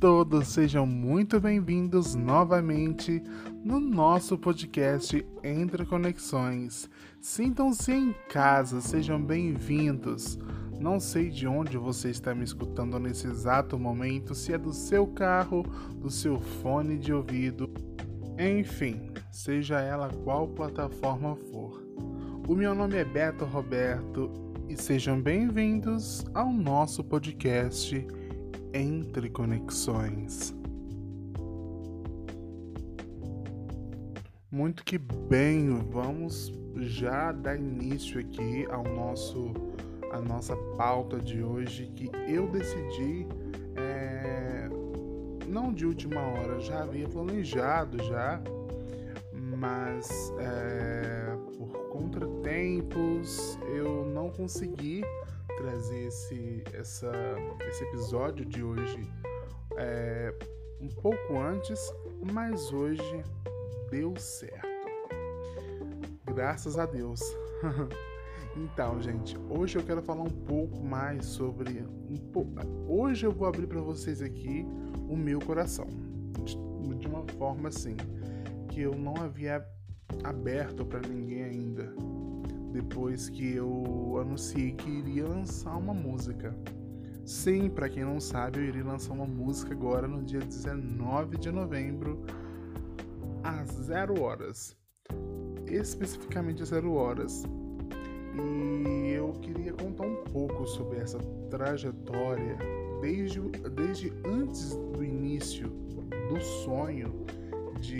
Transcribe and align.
todos 0.00 0.48
sejam 0.48 0.84
muito 0.84 1.40
bem-vindos 1.40 2.14
novamente 2.14 3.22
no 3.64 3.80
nosso 3.80 4.36
podcast 4.36 5.26
Entre 5.42 5.86
Conexões. 5.86 6.90
Sintam-se 7.18 7.92
em 7.92 8.14
casa, 8.28 8.82
sejam 8.82 9.20
bem-vindos. 9.20 10.38
Não 10.78 11.00
sei 11.00 11.30
de 11.30 11.46
onde 11.46 11.78
você 11.78 12.10
está 12.10 12.34
me 12.34 12.44
escutando 12.44 12.98
nesse 12.98 13.26
exato 13.26 13.78
momento, 13.78 14.34
se 14.34 14.52
é 14.52 14.58
do 14.58 14.72
seu 14.72 15.06
carro, 15.06 15.62
do 15.98 16.10
seu 16.10 16.38
fone 16.38 16.98
de 16.98 17.14
ouvido, 17.14 17.72
enfim, 18.38 19.10
seja 19.32 19.80
ela 19.80 20.10
qual 20.24 20.46
plataforma 20.48 21.36
for. 21.50 21.82
O 22.46 22.54
meu 22.54 22.74
nome 22.74 22.96
é 22.96 23.04
Beto 23.04 23.46
Roberto 23.46 24.30
e 24.68 24.76
sejam 24.76 25.18
bem-vindos 25.18 26.22
ao 26.34 26.52
nosso 26.52 27.02
podcast 27.02 28.06
Entre 28.76 29.30
Conexões. 29.30 30.54
Muito 34.50 34.84
que 34.84 34.98
bem, 34.98 35.80
vamos 35.90 36.52
já 36.76 37.32
dar 37.32 37.56
início 37.56 38.20
aqui 38.20 38.66
ao 38.70 38.84
nosso 38.84 39.54
a 40.12 40.20
nossa 40.20 40.54
pauta 40.76 41.18
de 41.18 41.42
hoje 41.42 41.86
que 41.96 42.10
eu 42.28 42.50
decidi 42.50 43.26
é, 43.76 44.68
não 45.48 45.72
de 45.72 45.86
última 45.86 46.20
hora, 46.20 46.60
já 46.60 46.82
havia 46.82 47.08
planejado 47.08 47.96
já, 48.04 48.42
mas 49.58 50.30
é, 50.38 51.34
por 51.56 51.88
contratempos 51.88 53.58
eu 53.74 54.04
não 54.04 54.28
consegui 54.28 55.02
trazer 55.56 56.06
esse, 56.06 56.64
essa, 56.72 57.12
esse 57.68 57.84
episódio 57.84 58.44
de 58.44 58.62
hoje 58.62 59.00
é, 59.76 60.34
um 60.80 60.88
pouco 60.88 61.38
antes, 61.38 61.92
mas 62.32 62.72
hoje 62.72 63.24
deu 63.90 64.14
certo. 64.16 64.66
Graças 66.24 66.78
a 66.78 66.86
Deus. 66.86 67.20
Então, 68.56 68.98
gente, 69.02 69.36
hoje 69.50 69.76
eu 69.76 69.84
quero 69.84 70.00
falar 70.00 70.22
um 70.22 70.30
pouco 70.30 70.82
mais 70.82 71.26
sobre. 71.26 71.82
Um. 71.82 72.16
Hoje 72.88 73.26
eu 73.26 73.30
vou 73.30 73.46
abrir 73.46 73.66
para 73.66 73.82
vocês 73.82 74.22
aqui 74.22 74.66
o 75.10 75.14
meu 75.14 75.38
coração. 75.40 75.86
De, 76.42 76.56
de 76.96 77.06
uma 77.06 77.22
forma 77.36 77.68
assim, 77.68 77.96
que 78.68 78.80
eu 78.80 78.94
não 78.94 79.14
havia 79.16 79.62
aberto 80.24 80.86
para 80.86 81.06
ninguém 81.06 81.44
ainda. 81.44 81.94
Depois 82.76 83.30
que 83.30 83.54
eu 83.54 84.18
anunciei 84.20 84.72
que 84.72 84.90
iria 84.90 85.26
lançar 85.26 85.74
uma 85.78 85.94
música. 85.94 86.54
Sim, 87.24 87.70
para 87.70 87.88
quem 87.88 88.04
não 88.04 88.20
sabe, 88.20 88.58
eu 88.58 88.64
iria 88.64 88.84
lançar 88.84 89.14
uma 89.14 89.26
música 89.26 89.72
agora 89.72 90.06
no 90.06 90.22
dia 90.22 90.40
19 90.40 91.38
de 91.38 91.50
novembro, 91.50 92.22
às 93.42 93.70
0 93.70 94.20
horas. 94.20 94.76
Especificamente 95.66 96.62
às 96.62 96.68
0 96.68 96.92
horas 96.92 97.44
e 98.34 99.12
eu 99.12 99.32
queria 99.40 99.72
contar 99.72 100.04
um 100.04 100.22
pouco 100.24 100.66
sobre 100.66 100.98
essa 100.98 101.18
trajetória 101.48 102.58
desde, 103.00 103.40
desde 103.74 104.12
antes 104.26 104.76
do 104.76 105.02
início 105.02 105.68
do 106.28 106.38
sonho 106.40 107.24
de 107.80 107.96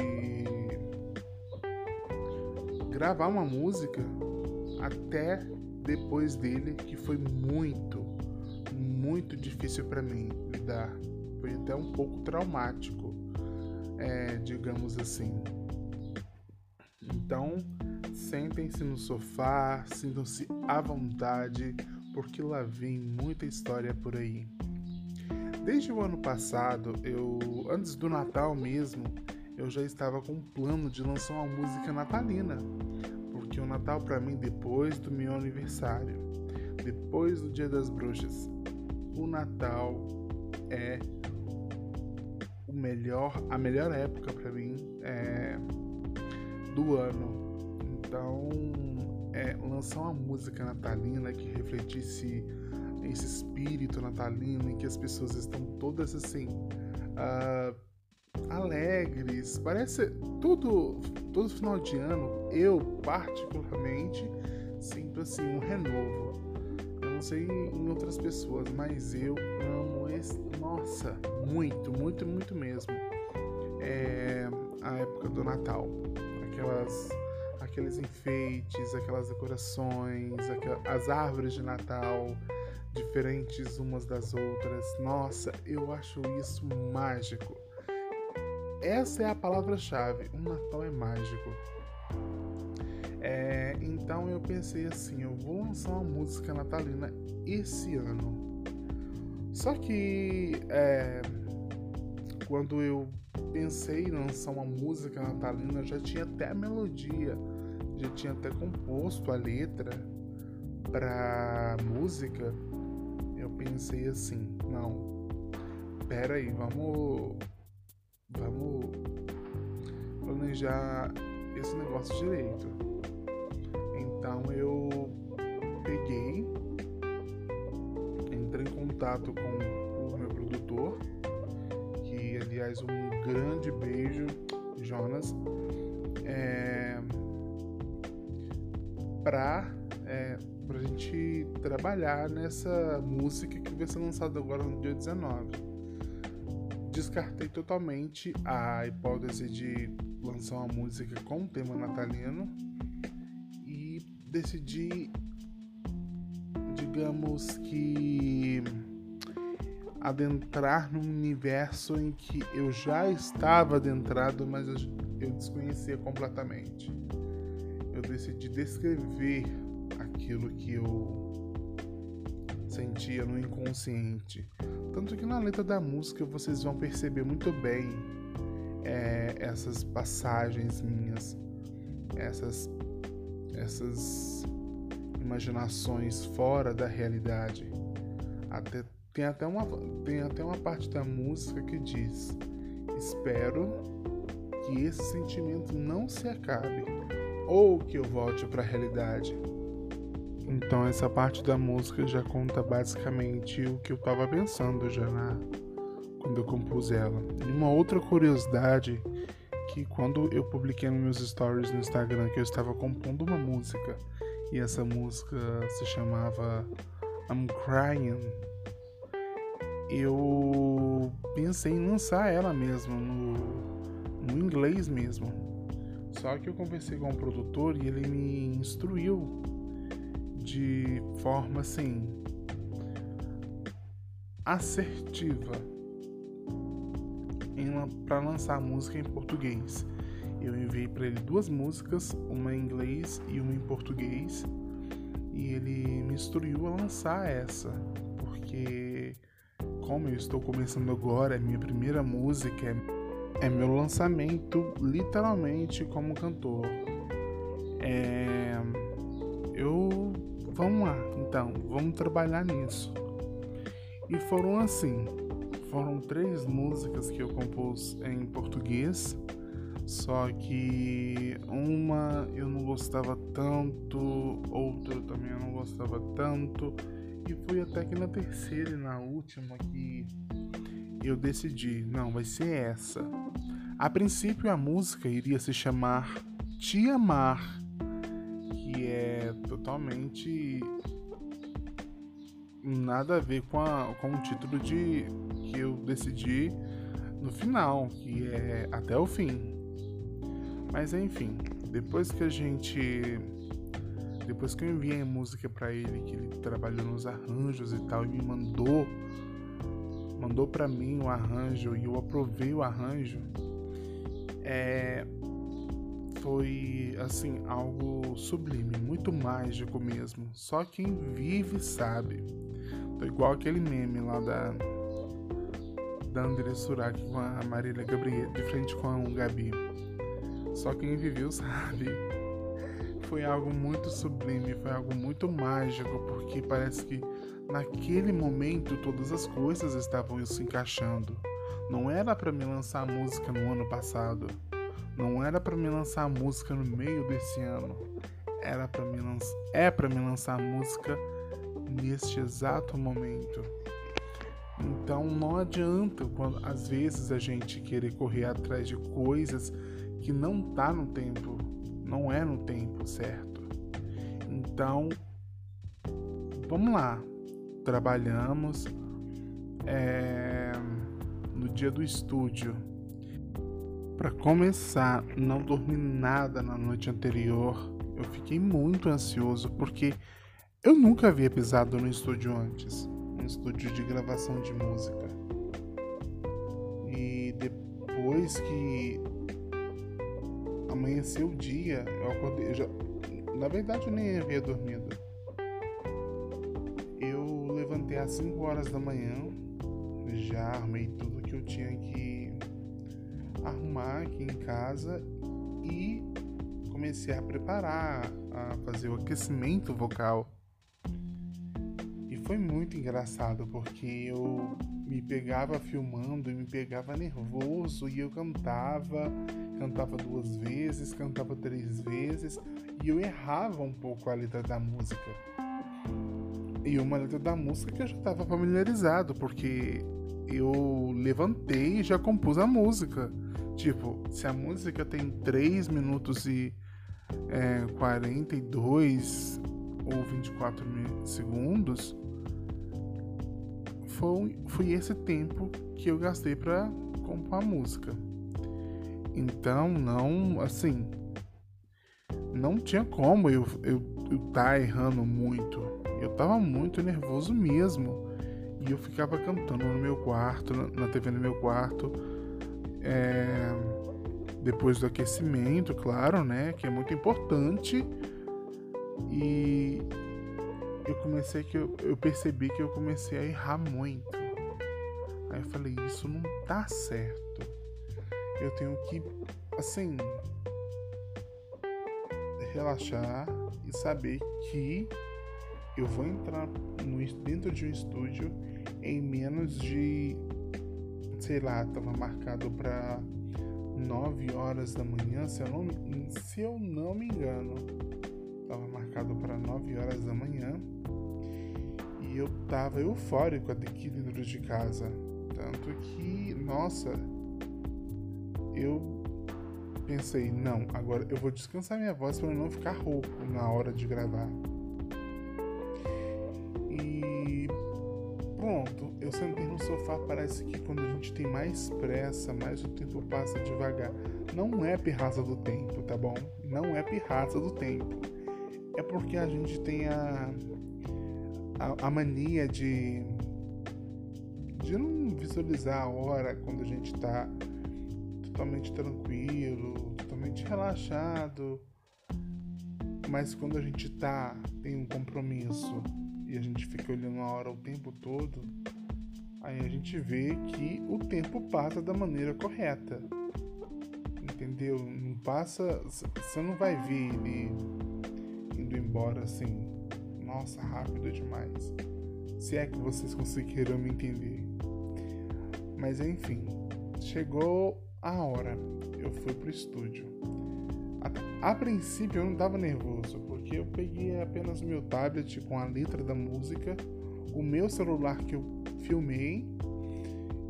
gravar 2.91 3.29
uma 3.29 3.45
música 3.45 4.03
até 4.81 5.41
depois 5.83 6.37
dele, 6.37 6.75
que 6.75 6.97
foi 6.97 7.17
muito, 7.17 8.05
muito 8.73 9.37
difícil 9.37 9.85
para 9.85 10.03
mim 10.03 10.29
lidar. 10.53 10.93
Foi 11.41 11.53
até 11.55 11.75
um 11.75 11.93
pouco 11.93 12.21
traumático, 12.21 13.15
é, 13.99 14.37
digamos 14.37 14.99
assim. 14.99 15.43
Então, 17.15 17.63
Sentem-se 18.17 18.83
no 18.83 18.97
sofá, 18.97 19.85
sintam-se 19.87 20.49
à 20.67 20.81
vontade, 20.81 21.77
porque 22.13 22.43
lá 22.43 22.63
vem 22.63 22.99
muita 22.99 23.47
história 23.47 23.95
por 23.95 24.17
aí. 24.17 24.49
Desde 25.65 25.93
o 25.93 26.01
ano 26.01 26.17
passado, 26.17 26.95
eu, 27.05 27.39
antes 27.71 27.95
do 27.95 28.09
Natal 28.09 28.55
mesmo, 28.55 29.05
eu 29.57 29.71
já 29.71 29.83
estava 29.83 30.21
com 30.23 30.33
um 30.33 30.43
plano 30.43 30.91
de 30.91 31.03
lançar 31.03 31.35
uma 31.35 31.47
música 31.47 31.93
natalina, 31.93 32.57
porque 33.57 33.61
o 33.61 33.67
Natal 33.67 34.03
para 34.03 34.21
mim 34.21 34.37
depois 34.37 34.99
do 34.99 35.11
meu 35.11 35.35
aniversário, 35.35 36.15
depois 36.85 37.41
do 37.41 37.49
Dia 37.49 37.71
das 37.71 37.89
Bruxas, 37.89 38.51
o 39.17 39.27
Natal 39.27 39.99
é 40.69 40.99
o 42.69 42.73
melhor, 42.73 43.33
a 43.49 43.57
melhor 43.57 43.93
época 43.93 44.31
para 44.35 44.53
mim 44.53 44.77
é, 45.01 45.57
do 46.75 46.97
ano. 46.97 47.47
Então, 47.99 48.51
é, 49.33 49.57
lançar 49.57 50.01
uma 50.01 50.13
música 50.13 50.63
natalina 50.63 51.33
que 51.33 51.49
refletisse 51.53 52.45
esse 53.05 53.25
espírito 53.25 54.03
natalino 54.03 54.69
em 54.69 54.77
que 54.77 54.85
as 54.85 54.99
pessoas 54.99 55.35
estão 55.35 55.65
todas 55.79 56.15
assim 56.15 56.49
uh, 56.49 57.75
alegres. 58.51 59.59
Parece 59.59 60.11
tudo 60.41 61.01
todo 61.33 61.49
final 61.49 61.79
de 61.79 61.99
ano. 61.99 62.49
Eu 62.51 62.81
particularmente 63.03 64.29
sinto 64.81 65.21
assim 65.21 65.43
um 65.43 65.59
renovo. 65.59 66.35
Eu 67.03 67.11
não 67.11 67.23
sei 67.23 67.47
em 67.47 67.89
outras 67.89 68.17
pessoas, 68.19 68.69
mas 68.71 69.15
eu 69.15 69.35
amo 69.63 70.09
esse, 70.09 70.39
nossa, 70.59 71.17
muito, 71.47 71.91
muito, 71.93 72.27
muito 72.27 72.55
mesmo. 72.55 72.93
É 73.81 74.49
a 74.83 74.97
época 74.97 75.29
do 75.29 75.45
Natal, 75.45 75.89
aquelas 76.51 77.11
aqueles 77.61 77.99
enfeites, 77.99 78.95
aquelas 78.95 79.29
decorações, 79.29 80.33
as 80.87 81.09
árvores 81.09 81.53
de 81.53 81.63
Natal 81.63 82.35
diferentes 82.97 83.79
umas 83.79 84.07
das 84.07 84.33
outras. 84.35 84.99
Nossa, 84.99 85.53
eu 85.65 85.93
acho 85.93 86.21
isso 86.41 86.65
mágico. 86.93 87.66
Essa 88.81 89.23
é 89.23 89.31
a 89.31 89.35
palavra-chave. 89.35 90.31
O 90.35 90.49
Natal 90.49 90.85
é 90.85 90.91
mágico. 90.91 91.51
É, 93.21 93.77
então 93.81 94.29
eu 94.29 94.41
pensei 94.41 94.87
assim, 94.87 95.23
eu 95.23 95.35
vou 95.35 95.63
lançar 95.65 95.91
uma 95.91 96.05
música 96.05 96.55
natalina 96.55 97.13
esse 97.45 97.97
ano. 97.97 98.63
Só 99.53 99.75
que 99.75 100.61
é, 100.69 101.23
quando 102.47 102.83
eu 102.83 103.09
pensei 103.53 104.05
em 104.05 104.11
lançar 104.11 104.53
uma 104.53 104.65
música 104.65 105.23
natalina, 105.23 105.83
já 105.85 105.99
tinha 105.99 106.25
até 106.25 106.51
a 106.51 106.55
melodia 106.55 107.37
já 107.99 108.11
tinha 108.11 108.33
até 108.33 108.51
composto 108.51 109.33
a 109.33 109.37
letra 109.37 109.91
pra 110.91 111.77
música, 111.83 112.55
eu 113.37 113.51
pensei 113.51 114.09
assim, 114.09 114.57
não, 114.71 115.29
pera 116.09 116.35
aí, 116.35 116.51
vamos, 116.51 117.37
vamos 118.31 118.85
planejar 120.21 121.13
esse 121.57 121.75
negócio 121.77 122.17
direito. 122.17 122.67
Então 123.99 124.43
eu 124.53 125.11
peguei, 125.85 126.47
entrei 128.33 128.67
em 128.67 128.87
contato 128.87 129.33
com 129.33 130.15
o 130.15 130.19
meu 130.19 130.29
produtor, 130.29 130.99
que 132.05 132.39
aliás 132.39 132.83
um 132.83 133.11
grande 133.25 133.71
beijo, 133.73 134.27
Jonas. 134.83 135.35
É, 136.25 137.01
para 139.23 139.73
é, 140.07 140.39
a 140.69 140.79
gente 140.79 141.47
trabalhar 141.63 142.29
nessa 142.29 143.01
música 143.01 143.59
que 143.59 143.75
vai 143.75 143.87
ser 143.87 143.99
lançada 143.99 144.39
agora 144.39 144.63
no 144.63 144.81
dia 144.81 144.95
19. 144.95 145.66
Descartei 146.97 147.47
totalmente 147.47 148.33
a 148.43 148.87
hipótese 148.87 149.51
de 149.51 149.91
lançar 150.23 150.57
uma 150.57 150.69
música 150.69 151.21
com 151.25 151.47
tema 151.47 151.77
natalino 151.77 152.49
e 153.67 154.01
decidi, 154.27 155.11
digamos 156.75 157.59
que, 157.59 158.63
adentrar 160.01 160.91
num 160.91 161.07
universo 161.07 162.01
em 162.01 162.13
que 162.13 162.43
eu 162.55 162.73
já 162.73 163.11
estava 163.11 163.77
adentrado, 163.77 164.47
mas 164.47 164.67
eu 164.67 165.31
desconhecia 165.33 165.99
completamente. 165.99 166.91
Eu 167.93 168.01
decidi 168.01 168.49
descrever 168.49 169.45
aquilo 170.01 170.49
que 170.53 170.73
eu 170.73 171.46
sentia 172.77 173.25
no 173.25 173.39
inconsciente. 173.39 174.47
Tanto 174.93 175.17
que 175.17 175.25
na 175.25 175.39
letra 175.39 175.65
da 175.65 175.81
música 175.81 176.25
vocês 176.25 176.63
vão 176.63 176.77
perceber 176.77 177.25
muito 177.25 177.51
bem 177.51 177.91
é, 178.85 179.35
essas 179.39 179.83
passagens 179.83 180.83
minhas, 180.83 181.37
essas, 182.15 182.69
essas 183.55 184.43
imaginações 185.21 186.25
fora 186.27 186.75
da 186.75 186.87
realidade. 186.87 187.67
Até 188.51 188.85
tem 189.13 189.25
até 189.25 189.47
uma, 189.47 189.67
tem 190.05 190.21
até 190.21 190.45
uma 190.45 190.59
parte 190.59 190.91
da 190.91 191.03
música 191.03 191.63
que 191.63 191.79
diz: 191.79 192.37
Espero 192.99 193.73
que 194.67 194.85
esse 194.85 195.03
sentimento 195.13 195.75
não 195.75 196.09
se 196.09 196.29
acabe 196.29 196.85
ou 197.49 197.79
que 197.79 197.97
eu 197.97 198.05
volte 198.05 198.45
para 198.47 198.63
a 198.63 198.67
realidade. 198.67 199.35
Então 200.49 200.87
essa 200.87 201.09
parte 201.09 201.43
da 201.43 201.59
música 201.59 202.07
já 202.07 202.23
conta 202.23 202.63
basicamente 202.63 203.63
o 203.63 203.79
que 203.79 203.93
eu 203.93 203.97
estava 203.97 204.27
pensando 204.29 204.89
já 204.89 205.09
na 205.09 205.37
quando 206.21 206.39
eu 206.39 206.45
compus 206.45 206.91
ela. 206.91 207.23
E 207.47 207.51
uma 207.51 207.71
outra 207.71 208.01
curiosidade 208.01 209.01
que 209.73 209.85
quando 209.85 210.33
eu 210.33 210.45
publiquei 210.45 210.89
nos 210.89 211.01
meus 211.01 211.31
stories 211.31 211.71
no 211.71 211.81
Instagram 211.81 212.29
que 212.31 212.39
eu 212.39 212.45
estava 212.45 212.73
compondo 212.75 213.23
uma 213.23 213.37
música 213.37 213.97
e 214.53 214.59
essa 214.59 214.85
música 214.85 215.37
se 215.69 215.87
chamava 215.87 216.65
I'm 217.31 217.47
Crying 217.65 218.17
eu 219.89 221.13
pensei 221.35 221.73
em 221.73 221.87
lançar 221.87 222.33
ela 222.33 222.53
mesmo 222.53 222.95
no, 222.95 223.35
no 224.33 224.39
inglês 224.39 224.89
mesmo. 224.89 225.33
Só 226.11 226.37
que 226.39 226.49
eu 226.49 226.55
conversei 226.55 226.99
com 226.99 227.07
o 227.07 227.11
um 227.11 227.15
produtor 227.15 227.77
e 227.77 227.89
ele 227.89 228.09
me 228.09 228.57
instruiu 228.57 229.43
de 230.47 231.03
forma 231.19 231.61
assim 231.61 232.07
assertiva 234.45 235.53
para 238.07 238.21
lançar 238.21 238.57
a 238.57 238.61
música 238.61 238.97
em 238.99 239.03
português. 239.03 239.85
Eu 240.41 240.57
enviei 240.57 240.87
para 240.87 241.09
ele 241.09 241.21
duas 241.21 241.49
músicas, 241.49 242.17
uma 242.31 242.55
em 242.55 242.61
inglês 242.61 243.21
e 243.27 243.41
uma 243.41 243.53
em 243.53 243.59
português, 243.59 244.45
e 245.33 245.53
ele 245.55 246.03
me 246.05 246.15
instruiu 246.15 246.69
a 246.69 246.71
lançar 246.71 247.29
essa, 247.29 247.71
porque 248.19 249.17
como 249.81 250.09
eu 250.09 250.15
estou 250.15 250.41
começando 250.41 250.93
agora, 250.93 251.35
é 251.35 251.39
minha 251.39 251.59
primeira 251.59 252.03
música, 252.05 252.67
é, 253.41 253.47
é 253.47 253.49
meu 253.49 253.75
lançamento 253.75 254.73
literalmente 254.81 255.85
como 255.87 256.15
cantor. 256.15 256.65
É. 257.81 258.36
Vamos 260.57 260.89
lá, 260.89 260.97
então, 261.19 261.53
vamos 261.69 261.95
trabalhar 261.95 262.43
nisso. 262.43 262.91
E 264.09 264.17
foram 264.17 264.59
assim: 264.59 265.05
foram 265.71 266.01
três 266.01 266.47
músicas 266.47 267.11
que 267.11 267.21
eu 267.21 267.29
compus 267.29 268.01
em 268.03 268.25
português, 268.25 269.15
só 269.87 270.33
que 270.33 271.37
uma 271.47 272.27
eu 272.35 272.49
não 272.49 272.65
gostava 272.65 273.15
tanto, 273.35 273.99
outra 274.51 274.99
também 275.03 275.31
eu 275.31 275.41
não 275.41 275.53
gostava 275.53 276.01
tanto 276.15 276.75
e 277.29 277.35
foi 277.47 277.61
até 277.61 277.85
que 277.85 277.95
na 277.95 278.09
terceira 278.09 278.71
e 278.71 278.77
na 278.77 278.99
última 278.99 279.59
que 279.59 280.07
eu 281.03 281.17
decidi, 281.17 281.85
não, 281.85 282.11
vai 282.11 282.25
ser 282.25 282.49
essa. 282.49 283.05
A 283.79 283.91
princípio 283.91 284.51
a 284.51 284.57
música 284.57 285.07
iria 285.07 285.39
se 285.39 285.53
chamar 285.53 286.09
Te 286.59 286.89
Amar, 286.89 287.61
que 288.55 288.87
é 288.87 289.16
totalmente 289.49 290.61
nada 292.63 293.17
a 293.17 293.21
ver 293.21 293.43
com, 293.43 293.61
a, 293.61 293.95
com 294.01 294.13
o 294.13 294.23
título 294.23 294.59
de 294.59 295.07
que 295.45 295.59
eu 295.59 295.77
decidi 295.77 296.53
no 297.23 297.31
final, 297.31 297.89
que 297.89 298.29
é 298.29 298.69
até 298.73 298.97
o 298.97 299.07
fim. 299.07 299.55
Mas 300.73 300.93
enfim, 300.93 301.37
depois 301.71 302.11
que 302.11 302.25
a 302.25 302.29
gente 302.29 303.19
depois 304.27 304.55
que 304.55 304.65
eu 304.65 304.71
enviei 304.71 305.01
a 305.01 305.05
música 305.05 305.49
para 305.49 305.73
ele, 305.73 306.01
que 306.01 306.15
ele 306.15 306.29
trabalhou 306.43 306.85
nos 306.85 307.07
arranjos 307.07 307.73
e 307.73 307.79
tal, 307.87 308.05
e 308.05 308.09
me 308.09 308.21
mandou, 308.21 308.87
mandou 310.21 310.49
para 310.49 310.67
mim 310.67 311.01
o 311.01 311.09
arranjo 311.09 311.77
e 311.77 311.85
eu 311.85 311.97
aprovei 311.97 312.53
o 312.53 312.63
arranjo, 312.63 313.21
é, 314.43 315.07
foi 316.27 316.99
assim 316.99 317.41
algo 317.47 318.17
sublime, 318.17 318.77
muito 318.79 319.13
mágico 319.13 319.79
mesmo. 319.79 320.29
Só 320.33 320.65
quem 320.65 320.97
vive 321.15 321.61
sabe. 321.61 322.21
Tô 322.99 323.05
igual 323.05 323.35
aquele 323.35 323.61
meme 323.61 324.01
lá 324.01 324.19
da 324.19 324.53
da 326.13 326.25
André 326.25 326.53
Surak 326.53 327.01
com 327.01 327.19
a 327.21 327.41
Marília 327.49 327.85
Gabriel 327.85 328.33
de 328.33 328.43
frente 328.43 328.75
com 328.75 328.89
a 328.89 328.99
Gabi. 329.11 329.53
Só 330.53 330.75
quem 330.75 330.97
viveu 330.97 331.31
sabe 331.31 331.87
foi 333.03 333.25
algo 333.25 333.55
muito 333.55 333.89
sublime, 333.89 334.57
foi 334.57 334.73
algo 334.73 334.93
muito 334.97 335.29
mágico, 335.31 335.97
porque 336.09 336.43
parece 336.43 336.85
que 336.87 337.01
naquele 337.49 338.13
momento 338.13 338.77
todas 338.79 339.13
as 339.13 339.29
coisas 339.29 339.77
estavam 339.77 340.27
se 340.27 340.43
encaixando. 340.43 341.17
Não 341.71 341.89
era 341.89 342.17
para 342.17 342.33
me 342.33 342.45
lançar 342.45 342.85
música 342.85 343.31
no 343.31 343.53
ano 343.53 343.69
passado, 343.69 344.27
não 344.97 345.23
era 345.25 345.41
para 345.41 345.57
me 345.57 345.69
lançar 345.69 346.09
música 346.09 346.55
no 346.55 346.65
meio 346.65 347.07
desse 347.09 347.41
ano, 347.41 347.77
era 348.43 348.67
para 348.67 348.85
me 348.85 349.01
lançar, 349.01 349.37
é 349.53 349.71
para 349.71 349.89
me 349.89 349.97
lançar 349.97 350.41
música 350.41 350.97
neste 351.71 352.21
exato 352.21 352.77
momento. 352.77 353.43
Então 354.61 355.05
não 355.05 355.37
adianta 355.37 356.05
quando 356.17 356.45
às 356.45 356.69
vezes 356.69 357.13
a 357.13 357.19
gente 357.19 357.61
querer 357.61 357.95
correr 357.95 358.25
atrás 358.25 358.67
de 358.67 358.77
coisas 358.77 359.53
que 360.01 360.13
não 360.13 360.55
tá 360.55 360.73
no 360.73 360.87
tempo 360.87 361.37
não 361.87 362.13
é 362.13 362.25
no 362.25 362.39
tempo 362.39 362.87
certo. 362.87 363.43
Então, 364.29 364.89
vamos 366.49 366.75
lá. 366.75 367.01
Trabalhamos 367.65 368.65
é, 369.65 370.53
no 371.33 371.49
dia 371.49 371.71
do 371.71 371.83
estúdio. 371.83 372.57
Para 373.97 374.11
começar, 374.11 375.03
não 375.17 375.41
dormi 375.41 375.77
nada 375.77 376.43
na 376.43 376.57
noite 376.59 376.91
anterior. 376.91 377.57
Eu 377.97 378.05
fiquei 378.05 378.39
muito 378.39 378.91
ansioso 378.91 379.51
porque 379.53 379.95
eu 380.63 380.75
nunca 380.75 381.09
havia 381.09 381.31
pisado 381.31 381.79
no 381.79 381.89
estúdio 381.89 382.37
antes 382.37 382.87
um 382.87 383.25
estúdio 383.25 383.71
de 383.73 383.83
gravação 383.83 384.41
de 384.43 384.53
música. 384.53 385.09
E 386.87 387.35
depois 387.39 388.39
que 388.41 389.01
amanheceu 390.71 391.29
o 391.29 391.35
dia, 391.35 391.85
eu 391.87 392.13
acordei. 392.13 392.49
Eu 392.49 392.55
já, 392.55 392.67
na 393.35 393.49
verdade, 393.49 393.87
eu 393.87 393.93
nem 393.93 394.19
havia 394.19 394.43
dormido. 394.43 394.95
Eu 397.01 397.51
levantei 397.51 397.97
às 397.97 398.13
5 398.13 398.41
horas 398.43 398.71
da 398.71 398.79
manhã, 398.79 399.15
já 400.29 400.49
arrumei 400.49 400.87
tudo 400.99 401.23
que 401.23 401.35
eu 401.35 401.43
tinha 401.43 401.75
que 401.77 402.16
arrumar 403.49 404.03
aqui 404.03 404.23
em 404.23 404.39
casa 404.39 405.03
e 405.63 406.03
comecei 406.71 407.15
a 407.15 407.23
preparar, 407.23 408.11
a 408.33 408.57
fazer 408.65 408.89
o 408.89 408.95
aquecimento 408.95 409.73
vocal. 409.75 410.31
E 412.11 412.17
foi 412.25 412.37
muito 412.37 412.77
engraçado 412.77 413.47
porque 413.47 413.87
eu 413.87 414.57
me 414.87 415.03
pegava 415.03 415.59
filmando 415.59 416.31
e 416.31 416.35
me 416.35 416.45
pegava 416.45 416.97
nervoso 416.97 417.89
e 417.89 417.99
eu 418.01 418.11
cantava, 418.11 419.11
cantava 419.59 419.97
duas 419.97 420.37
vezes, 420.37 420.95
cantava 420.95 421.35
três 421.35 421.81
vezes 421.81 422.39
e 422.85 422.89
eu 422.89 423.01
errava 423.01 423.63
um 423.63 423.73
pouco 423.73 424.11
a 424.11 424.15
letra 424.15 424.43
da 424.43 424.61
música. 424.61 425.11
E 426.67 426.81
uma 426.81 426.97
letra 426.97 427.19
da 427.19 427.37
música 427.37 427.71
que 427.71 427.83
eu 427.83 427.87
já 427.87 427.97
estava 427.97 428.27
familiarizado, 428.27 429.15
porque 429.15 429.81
eu 430.27 430.93
levantei 430.93 431.79
e 431.79 431.83
já 431.85 431.97
compus 431.97 432.39
a 432.39 432.47
música. 432.47 433.13
Tipo, 433.57 434.03
se 434.11 434.27
a 434.27 434.33
música 434.33 434.85
tem 434.85 435.11
3 435.11 435.69
minutos 435.69 436.27
e 436.27 436.53
é, 437.29 437.65
42 437.79 439.41
ou 439.85 440.03
24 440.03 440.67
segundos, 441.07 441.97
foi, 443.87 444.37
foi 444.49 444.73
esse 444.73 444.95
tempo 444.95 445.49
que 445.77 445.89
eu 445.89 445.99
gastei 445.99 446.35
para 446.35 446.69
compor 447.05 447.43
a 447.43 447.47
música. 447.47 447.93
Então, 449.15 449.69
não, 449.69 450.41
assim, 450.41 450.85
não 452.35 452.59
tinha 452.59 452.85
como 452.85 453.31
eu 453.31 453.47
eu, 453.63 453.81
eu 454.11 454.19
tá 454.33 454.59
errando 454.59 455.05
muito. 455.07 455.86
Eu 456.01 456.11
tava 456.11 456.39
muito 456.39 456.83
nervoso 456.83 457.33
mesmo. 457.33 458.07
E 458.61 458.71
eu 458.71 458.79
ficava 458.79 459.19
cantando 459.19 459.65
no 459.65 459.79
meu 459.79 459.97
quarto, 459.97 460.53
na 460.55 460.89
TV 460.89 461.11
no 461.11 461.21
meu 461.21 461.35
quarto. 461.41 461.93
É, 462.83 463.51
depois 464.43 464.79
do 464.79 464.87
aquecimento, 464.87 465.75
claro, 465.75 466.25
né? 466.25 466.53
Que 466.53 466.67
é 466.67 466.71
muito 466.71 466.93
importante. 466.93 467.85
E 469.11 469.83
eu 470.87 470.95
comecei 470.97 471.43
que 471.43 471.57
eu, 471.57 471.75
eu 471.83 471.97
percebi 471.97 472.49
que 472.49 472.63
eu 472.63 472.69
comecei 472.69 473.19
a 473.19 473.25
errar 473.25 473.59
muito. 473.59 474.17
Aí 475.31 475.41
eu 475.41 475.51
falei, 475.51 475.75
isso 475.87 476.09
não 476.09 476.23
tá 476.47 476.67
certo. 476.69 477.43
Eu 478.41 478.51
tenho 478.53 478.77
que, 478.89 479.03
assim, 479.59 479.97
relaxar 482.53 483.27
e 483.67 483.77
saber 483.77 484.19
que 484.51 484.89
eu 485.77 485.87
vou 485.87 486.07
entrar 486.07 486.49
no, 486.85 487.05
dentro 487.23 487.53
de 487.53 487.67
um 487.67 487.71
estúdio 487.71 488.33
em 488.83 489.01
menos 489.01 489.59
de, 489.59 490.17
sei 491.21 491.41
lá, 491.41 491.65
tava 491.67 491.93
marcado 491.93 492.51
para 492.51 493.01
9 493.77 494.33
horas 494.33 494.73
da 494.75 494.85
manhã, 494.85 495.29
se 495.29 495.43
eu 495.43 495.49
não, 495.49 495.69
se 496.11 496.41
eu 496.41 496.59
não 496.59 496.95
me 496.95 497.07
engano. 497.07 497.55
Tava 498.49 498.67
marcado 498.69 499.15
para 499.17 499.37
9 499.37 499.77
horas 499.77 500.05
da 500.05 500.15
manhã. 500.15 500.55
E 502.01 502.17
eu 502.17 502.29
tava 502.49 502.81
eufórico 502.81 503.53
adquirindo 503.53 504.05
dentro 504.05 504.23
de 504.23 504.39
casa. 504.41 504.91
Tanto 505.35 505.79
que, 505.81 506.35
nossa, 506.35 506.93
eu 508.55 508.81
pensei, 509.87 510.31
não, 510.31 510.67
agora 510.73 511.07
eu 511.11 511.17
vou 511.17 511.31
descansar 511.31 511.79
minha 511.79 511.93
voz 511.93 512.19
para 512.19 512.33
não 512.33 512.51
ficar 512.51 512.73
rouco 512.73 513.09
na 513.31 513.51
hora 513.51 513.73
de 513.73 513.87
gravar. 513.87 514.29
Eu 519.07 519.13
sentei 519.13 519.47
no 519.47 519.59
sofá, 519.59 519.99
parece 520.01 520.45
que 520.45 520.59
quando 520.61 520.81
a 520.83 520.93
gente 520.95 521.13
tem 521.13 521.27
mais 521.27 521.71
pressa, 521.71 522.35
mais 522.35 522.65
o 522.65 522.69
tempo 522.69 523.01
passa 523.03 523.39
devagar. 523.41 523.93
Não 524.35 524.65
é 524.65 524.77
pirraça 524.77 525.23
do 525.23 525.37
tempo, 525.37 525.81
tá 525.83 525.97
bom? 525.97 526.15
Não 526.45 526.77
é 526.77 526.83
pirraça 526.83 527.39
do 527.39 527.53
tempo. 527.53 528.01
É 528.77 528.83
porque 528.83 529.17
a 529.17 529.27
gente 529.29 529.61
tem 529.61 529.87
a, 529.87 530.29
a, 531.61 531.87
a 531.87 531.91
mania 531.91 532.49
de, 532.49 533.03
de 534.65 534.77
não 534.77 535.11
visualizar 535.11 535.85
a 535.85 535.89
hora 535.89 536.35
quando 536.35 536.63
a 536.63 536.67
gente 536.67 536.93
tá 536.95 537.29
totalmente 538.25 538.73
tranquilo, 538.73 539.95
totalmente 539.97 540.45
relaxado. 540.45 541.61
Mas 543.09 543.37
quando 543.37 543.57
a 543.57 543.63
gente 543.63 543.89
tá, 543.89 544.37
tem 544.63 544.75
um 544.75 544.85
compromisso 544.85 545.81
e 546.27 546.37
a 546.37 546.41
gente 546.43 546.67
fica 546.67 546.93
olhando 546.93 547.21
a 547.21 547.31
hora 547.31 547.51
o 547.53 547.57
tempo 547.57 547.93
todo, 547.93 548.43
aí 549.47 549.61
a 549.61 549.69
gente 549.69 549.99
vê 550.01 550.37
que 550.49 550.83
o 550.89 550.99
tempo 550.99 551.41
passa 551.43 551.81
da 551.81 551.95
maneira 551.95 552.35
correta. 552.35 553.01
Entendeu? 554.21 554.79
Não 554.79 555.17
passa. 555.19 555.81
Você 555.85 556.43
não 556.43 556.57
vai 556.57 556.77
ver 556.83 557.15
ele 557.15 557.53
indo 558.59 558.77
embora 558.77 559.23
assim. 559.23 559.65
Nossa, 560.21 560.61
rápido 560.61 561.11
demais. 561.13 561.73
Se 562.41 562.57
é 562.57 562.67
que 562.67 562.79
vocês 562.79 563.15
conseguiram 563.15 563.79
me 563.79 563.91
entender. 563.91 564.43
Mas 565.79 566.01
enfim, 566.01 566.45
chegou 567.01 567.81
a 568.03 568.13
hora. 568.21 568.59
Eu 568.99 569.13
fui 569.13 569.33
pro 569.33 569.49
estúdio. 569.49 570.07
A, 571.41 571.51
a 571.51 571.55
princípio 571.55 572.21
eu 572.21 572.25
não 572.25 572.35
tava 572.35 572.59
nervoso, 572.59 573.21
porque 573.21 573.59
eu 573.59 573.67
peguei 573.67 574.21
apenas 574.21 574.61
meu 574.61 574.83
tablet 574.83 575.41
com 575.43 575.57
a 575.57 575.65
letra 575.65 576.03
da 576.03 576.15
música, 576.15 576.77
o 577.33 577.43
meu 577.43 577.69
celular 577.69 578.17
que 578.25 578.35
eu 578.35 578.56
filmei 578.87 579.45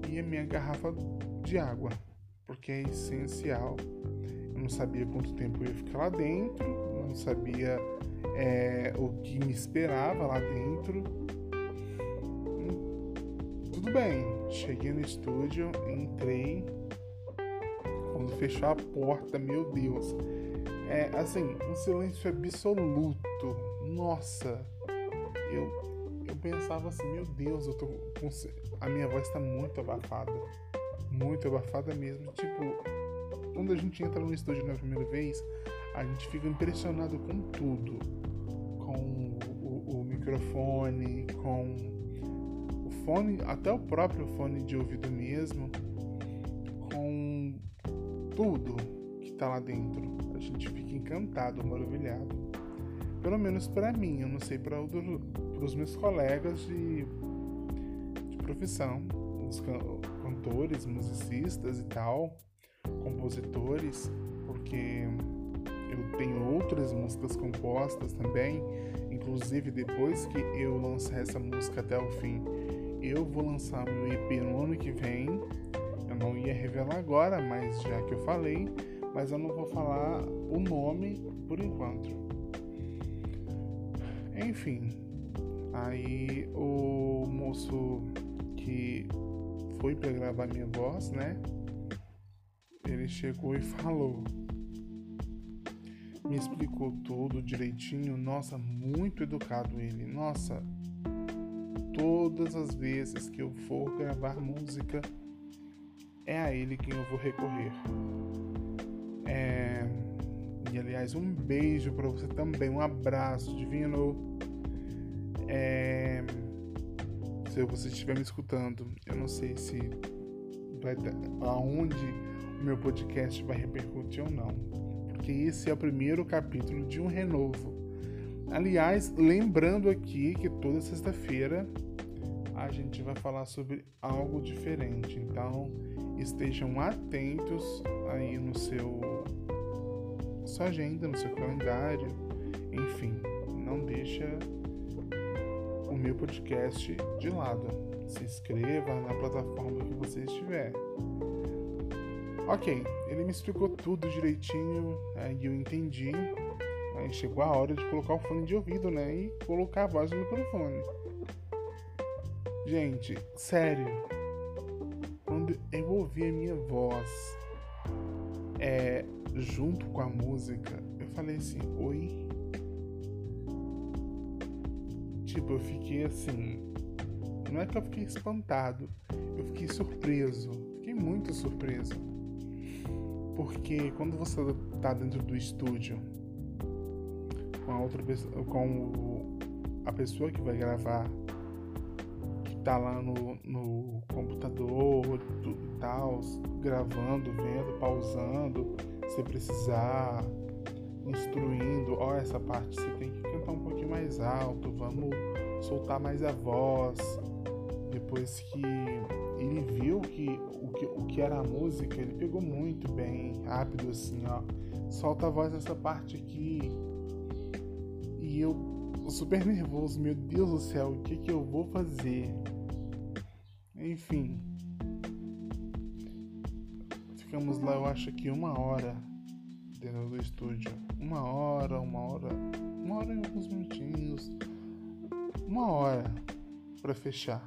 e 0.09 0.19
a 0.19 0.23
minha 0.23 0.45
garrafa 0.45 0.95
de 1.43 1.59
água, 1.59 1.91
porque 2.47 2.71
é 2.71 2.83
essencial. 2.83 3.77
Eu 4.55 4.61
não 4.61 4.69
sabia 4.69 5.07
quanto 5.07 5.33
tempo 5.35 5.63
eu 5.63 5.69
ia 5.69 5.75
ficar 5.75 5.99
lá 5.99 6.09
dentro, 6.11 6.67
não 7.09 7.15
sabia 7.15 7.79
é, 8.37 8.93
o 8.97 9.09
que 9.23 9.39
me 9.39 9.53
esperava 9.53 10.27
lá 10.27 10.39
dentro. 10.39 11.03
Tudo 13.73 13.93
bem, 13.93 14.25
cheguei 14.51 14.93
no 14.93 15.01
estúdio, 15.01 15.71
entrei. 15.89 16.65
Quando 18.13 18.33
fechou 18.39 18.69
a 18.69 18.77
porta, 18.77 19.39
meu 19.39 19.71
Deus, 19.73 20.15
é 20.89 21.11
assim, 21.17 21.57
um 21.71 21.75
silêncio 21.75 22.31
absoluto. 22.31 23.57
Nossa, 23.87 24.67
eu, 25.53 25.96
eu 26.29 26.37
pensava 26.37 26.89
assim, 26.89 27.07
meu 27.13 27.25
Deus, 27.25 27.67
eu 27.67 27.75
tô 27.75 27.87
com, 27.87 28.29
a 28.81 28.89
minha 28.89 29.09
voz 29.09 29.29
tá 29.29 29.39
muito 29.39 29.81
abafada. 29.81 30.33
Muito 31.11 31.49
abafada 31.49 31.95
mesmo. 31.95 32.33
Tipo, 32.33 33.53
quando 33.55 33.73
a 33.73 33.77
gente 33.77 34.03
entra 34.03 34.21
no 34.21 34.33
estúdio 34.33 34.67
na 34.67 34.75
primeira 34.75 35.05
vez, 35.11 35.43
a 35.95 36.05
gente 36.05 36.29
fica 36.29 36.47
impressionado 36.47 37.19
com 37.19 37.41
tudo. 37.53 37.99
Com 38.79 39.39
o, 39.63 40.01
o 40.01 40.05
microfone, 40.05 41.27
com 41.43 41.75
o 42.87 42.91
fone, 43.05 43.39
até 43.47 43.73
o 43.73 43.79
próprio 43.79 44.27
fone 44.37 44.63
de 44.63 44.77
ouvido 44.77 45.11
mesmo, 45.11 45.71
com 46.91 47.55
tudo 48.35 48.97
tá 49.37 49.49
lá 49.49 49.61
dentro. 49.61 50.03
A 50.35 50.39
gente 50.39 50.69
fica 50.69 50.93
encantado, 50.93 51.65
maravilhado. 51.65 52.46
Pelo 53.27 53.41
menos 53.41 53.67
para 53.67 53.93
mim, 53.93 54.21
eu 54.21 54.29
não 54.29 54.39
sei 54.39 54.57
para 54.57 54.81
os 54.81 55.75
meus 55.75 55.97
colegas 55.97 56.61
de, 56.61 57.05
de 58.31 58.37
profissão, 58.37 59.03
os 59.51 59.61
cantores, 60.23 60.87
musicistas 60.87 61.81
e 61.81 61.85
tal, 61.87 62.39
compositores, 63.03 64.13
porque 64.47 65.09
eu 65.91 66.17
tenho 66.17 66.55
outras 66.55 66.93
músicas 66.93 67.35
compostas 67.35 68.13
também, 68.13 68.63
inclusive 69.11 69.73
depois 69.73 70.27
que 70.27 70.39
eu 70.39 70.81
lançar 70.81 71.19
essa 71.19 71.41
música 71.41 71.81
até 71.81 71.99
o 71.99 72.09
fim, 72.21 72.41
eu 73.03 73.25
vou 73.25 73.45
lançar 73.45 73.85
meu 73.87 74.07
EP 74.07 74.41
no 74.41 74.63
ano 74.63 74.77
que 74.77 74.93
vem. 74.93 75.27
Eu 76.09 76.15
não 76.15 76.39
ia 76.39 76.55
revelar 76.55 76.99
agora, 76.99 77.43
mas 77.43 77.83
já 77.83 78.01
que 78.03 78.15
eu 78.15 78.21
falei, 78.21 78.69
mas 79.13 79.33
eu 79.33 79.39
não 79.39 79.53
vou 79.53 79.67
falar 79.67 80.23
o 80.23 80.61
nome 80.61 81.21
por 81.49 81.59
enquanto. 81.59 82.26
Enfim, 84.37 84.91
aí 85.73 86.49
o 86.55 87.27
moço 87.27 88.03
que 88.57 89.09
foi 89.81 89.95
para 89.95 90.13
gravar 90.13 90.47
minha 90.47 90.67
voz, 90.67 91.11
né? 91.11 91.37
Ele 92.87 93.09
chegou 93.09 93.55
e 93.55 93.63
falou. 93.63 94.23
Me 96.29 96.37
explicou 96.37 96.93
tudo 97.05 97.43
direitinho. 97.43 98.17
Nossa, 98.17 98.59
muito 98.59 99.23
educado 99.23 99.81
ele. 99.81 100.05
Nossa, 100.05 100.63
todas 101.95 102.55
as 102.55 102.75
vezes 102.75 103.29
que 103.29 103.41
eu 103.41 103.51
for 103.69 103.97
gravar 103.97 104.41
música, 104.41 105.01
é 106.27 106.39
a 106.39 106.53
ele 106.53 106.77
quem 106.77 106.95
eu 106.95 107.05
vou 107.05 107.19
recorrer. 107.19 107.73
É... 109.25 109.66
Aliás, 110.79 111.15
um 111.15 111.33
beijo 111.33 111.93
para 111.93 112.09
você 112.09 112.27
também, 112.27 112.69
um 112.69 112.81
abraço 112.81 113.55
divino. 113.57 114.39
É... 115.49 116.23
Se 117.51 117.63
você 117.65 117.89
estiver 117.89 118.17
me 118.17 118.23
escutando, 118.23 118.87
eu 119.07 119.17
não 119.17 119.27
sei 119.27 119.57
se 119.57 119.79
vai 120.83 120.95
aonde 121.41 121.97
o 122.61 122.65
meu 122.65 122.77
podcast 122.77 123.43
vai 123.45 123.57
repercutir 123.57 124.23
ou 124.23 124.31
não, 124.31 124.49
porque 125.09 125.33
esse 125.33 125.71
é 125.71 125.73
o 125.73 125.77
primeiro 125.77 126.25
capítulo 126.25 126.85
de 126.87 127.01
um 127.01 127.07
renovo. 127.07 127.75
Aliás, 128.51 129.13
lembrando 129.17 129.89
aqui 129.89 130.35
que 130.35 130.49
toda 130.49 130.81
sexta-feira 130.81 131.67
a 132.55 132.71
gente 132.71 133.03
vai 133.03 133.15
falar 133.15 133.45
sobre 133.45 133.85
algo 134.01 134.41
diferente, 134.41 135.19
então 135.19 135.71
estejam 136.19 136.81
atentos 136.81 137.83
aí 138.11 138.39
no 138.39 138.57
seu 138.57 139.01
sua 140.47 140.67
agenda, 140.67 141.09
no 141.09 141.17
seu 141.17 141.31
calendário, 141.35 142.09
enfim, 142.73 143.21
não 143.49 143.85
deixa 143.85 144.25
o 145.89 145.97
meu 145.97 146.15
podcast 146.15 146.97
de 147.19 147.29
lado. 147.31 147.67
Se 148.07 148.23
inscreva 148.23 148.95
na 149.01 149.13
plataforma 149.15 149.85
que 149.85 149.95
você 149.95 150.21
estiver. 150.21 150.73
Ok, 152.47 152.85
ele 153.09 153.25
me 153.25 153.33
explicou 153.33 153.69
tudo 153.71 154.09
direitinho, 154.09 154.97
aí 155.17 155.45
eu 155.45 155.53
entendi. 155.53 156.13
Aí 156.97 157.13
chegou 157.13 157.43
a 157.43 157.51
hora 157.51 157.75
de 157.75 157.85
colocar 157.91 158.15
o 158.15 158.19
fone 158.21 158.47
de 158.47 158.55
ouvido, 158.55 158.91
né? 158.91 159.13
E 159.13 159.33
colocar 159.45 159.85
a 159.85 159.87
voz 159.89 160.11
no 160.11 160.19
microfone. 160.19 160.83
Gente, 162.67 163.19
sério. 163.35 163.87
Quando 165.25 165.59
eu 165.73 165.91
ouvi 165.91 166.29
a 166.29 166.33
minha 166.33 166.55
voz 166.55 167.37
é, 168.61 169.05
junto 169.41 169.87
com 169.87 170.01
a 170.01 170.09
música, 170.09 170.83
eu 170.99 171.09
falei 171.09 171.37
assim, 171.37 171.59
oi. 171.79 172.27
Tipo, 175.25 175.55
eu 175.55 175.61
fiquei 175.61 176.05
assim. 176.05 176.61
Não 177.53 177.61
é 177.61 177.67
que 177.67 177.77
eu 177.77 177.83
fiquei 177.83 178.05
espantado, 178.05 178.89
eu 179.37 179.45
fiquei 179.45 179.69
surpreso. 179.69 180.51
Fiquei 180.79 180.95
muito 180.95 181.33
surpreso. 181.33 181.95
Porque 183.37 183.91
quando 183.93 184.17
você 184.17 184.41
tá 184.81 184.95
dentro 184.95 185.23
do 185.23 185.37
estúdio 185.37 185.99
com 187.65 187.73
a 187.73 187.81
outra 187.81 188.03
pessoa, 188.03 188.45
com 188.45 189.39
a 189.85 189.93
pessoa 189.93 190.31
que 190.31 190.41
vai 190.41 190.57
gravar, 190.57 191.07
que 192.45 192.57
tá 192.59 192.79
lá 192.79 193.03
no, 193.03 193.39
no 193.45 194.03
computador 194.13 195.21
e 195.45 195.79
tal, 195.79 196.21
gravando, 196.61 197.31
vendo, 197.33 197.79
pausando, 197.79 198.77
se 199.09 199.23
precisar, 199.23 200.25
instruindo, 201.07 201.95
ó, 201.95 202.11
oh, 202.11 202.15
essa 202.15 202.39
parte 202.41 202.75
você 202.75 202.91
tem 202.99 203.11
que 203.11 203.23
cantar 203.23 203.53
um 203.53 203.61
pouquinho 203.61 203.91
mais 203.91 204.21
alto, 204.21 204.71
vamos 204.73 205.15
soltar 205.63 206.01
mais 206.01 206.23
a 206.23 206.33
voz, 206.33 206.99
depois 207.91 208.41
que 208.41 208.63
ele 209.39 209.61
viu 209.81 210.01
que 210.01 210.29
o, 210.63 210.69
que 210.69 210.87
o 210.87 211.07
que 211.07 211.21
era 211.21 211.39
a 211.39 211.43
música, 211.43 212.01
ele 212.01 212.15
pegou 212.15 212.41
muito 212.41 212.91
bem, 212.93 213.43
rápido 213.45 213.91
assim, 213.91 214.23
ó. 214.27 214.43
Solta 214.91 215.27
a 215.27 215.31
voz 215.31 215.53
nessa 215.53 215.75
parte 215.75 216.17
aqui. 216.17 216.61
E 218.21 218.41
eu 218.41 218.55
super 219.09 219.45
nervoso, 219.45 220.01
meu 220.01 220.15
Deus 220.15 220.51
do 220.51 220.59
céu, 220.59 220.91
o 220.91 221.03
que 221.03 221.17
que 221.17 221.31
eu 221.31 221.43
vou 221.43 221.65
fazer? 221.67 222.29
Enfim. 223.77 224.41
Ficamos 227.37 227.59
lá, 227.59 227.75
eu 227.75 227.85
acho 227.85 228.11
que 228.13 228.31
uma 228.31 228.59
hora 228.59 228.97
dentro 229.79 230.09
do 230.09 230.17
estúdio. 230.17 230.73
Uma 230.99 231.23
hora, 231.23 231.79
uma 231.79 232.01
hora, 232.01 232.29
uma 232.83 232.97
hora 232.97 233.13
e 233.13 233.19
alguns 233.19 233.47
minutinhos. 233.47 234.33
Uma 235.47 235.71
hora 235.71 236.15
para 236.81 236.95
fechar. 236.95 237.47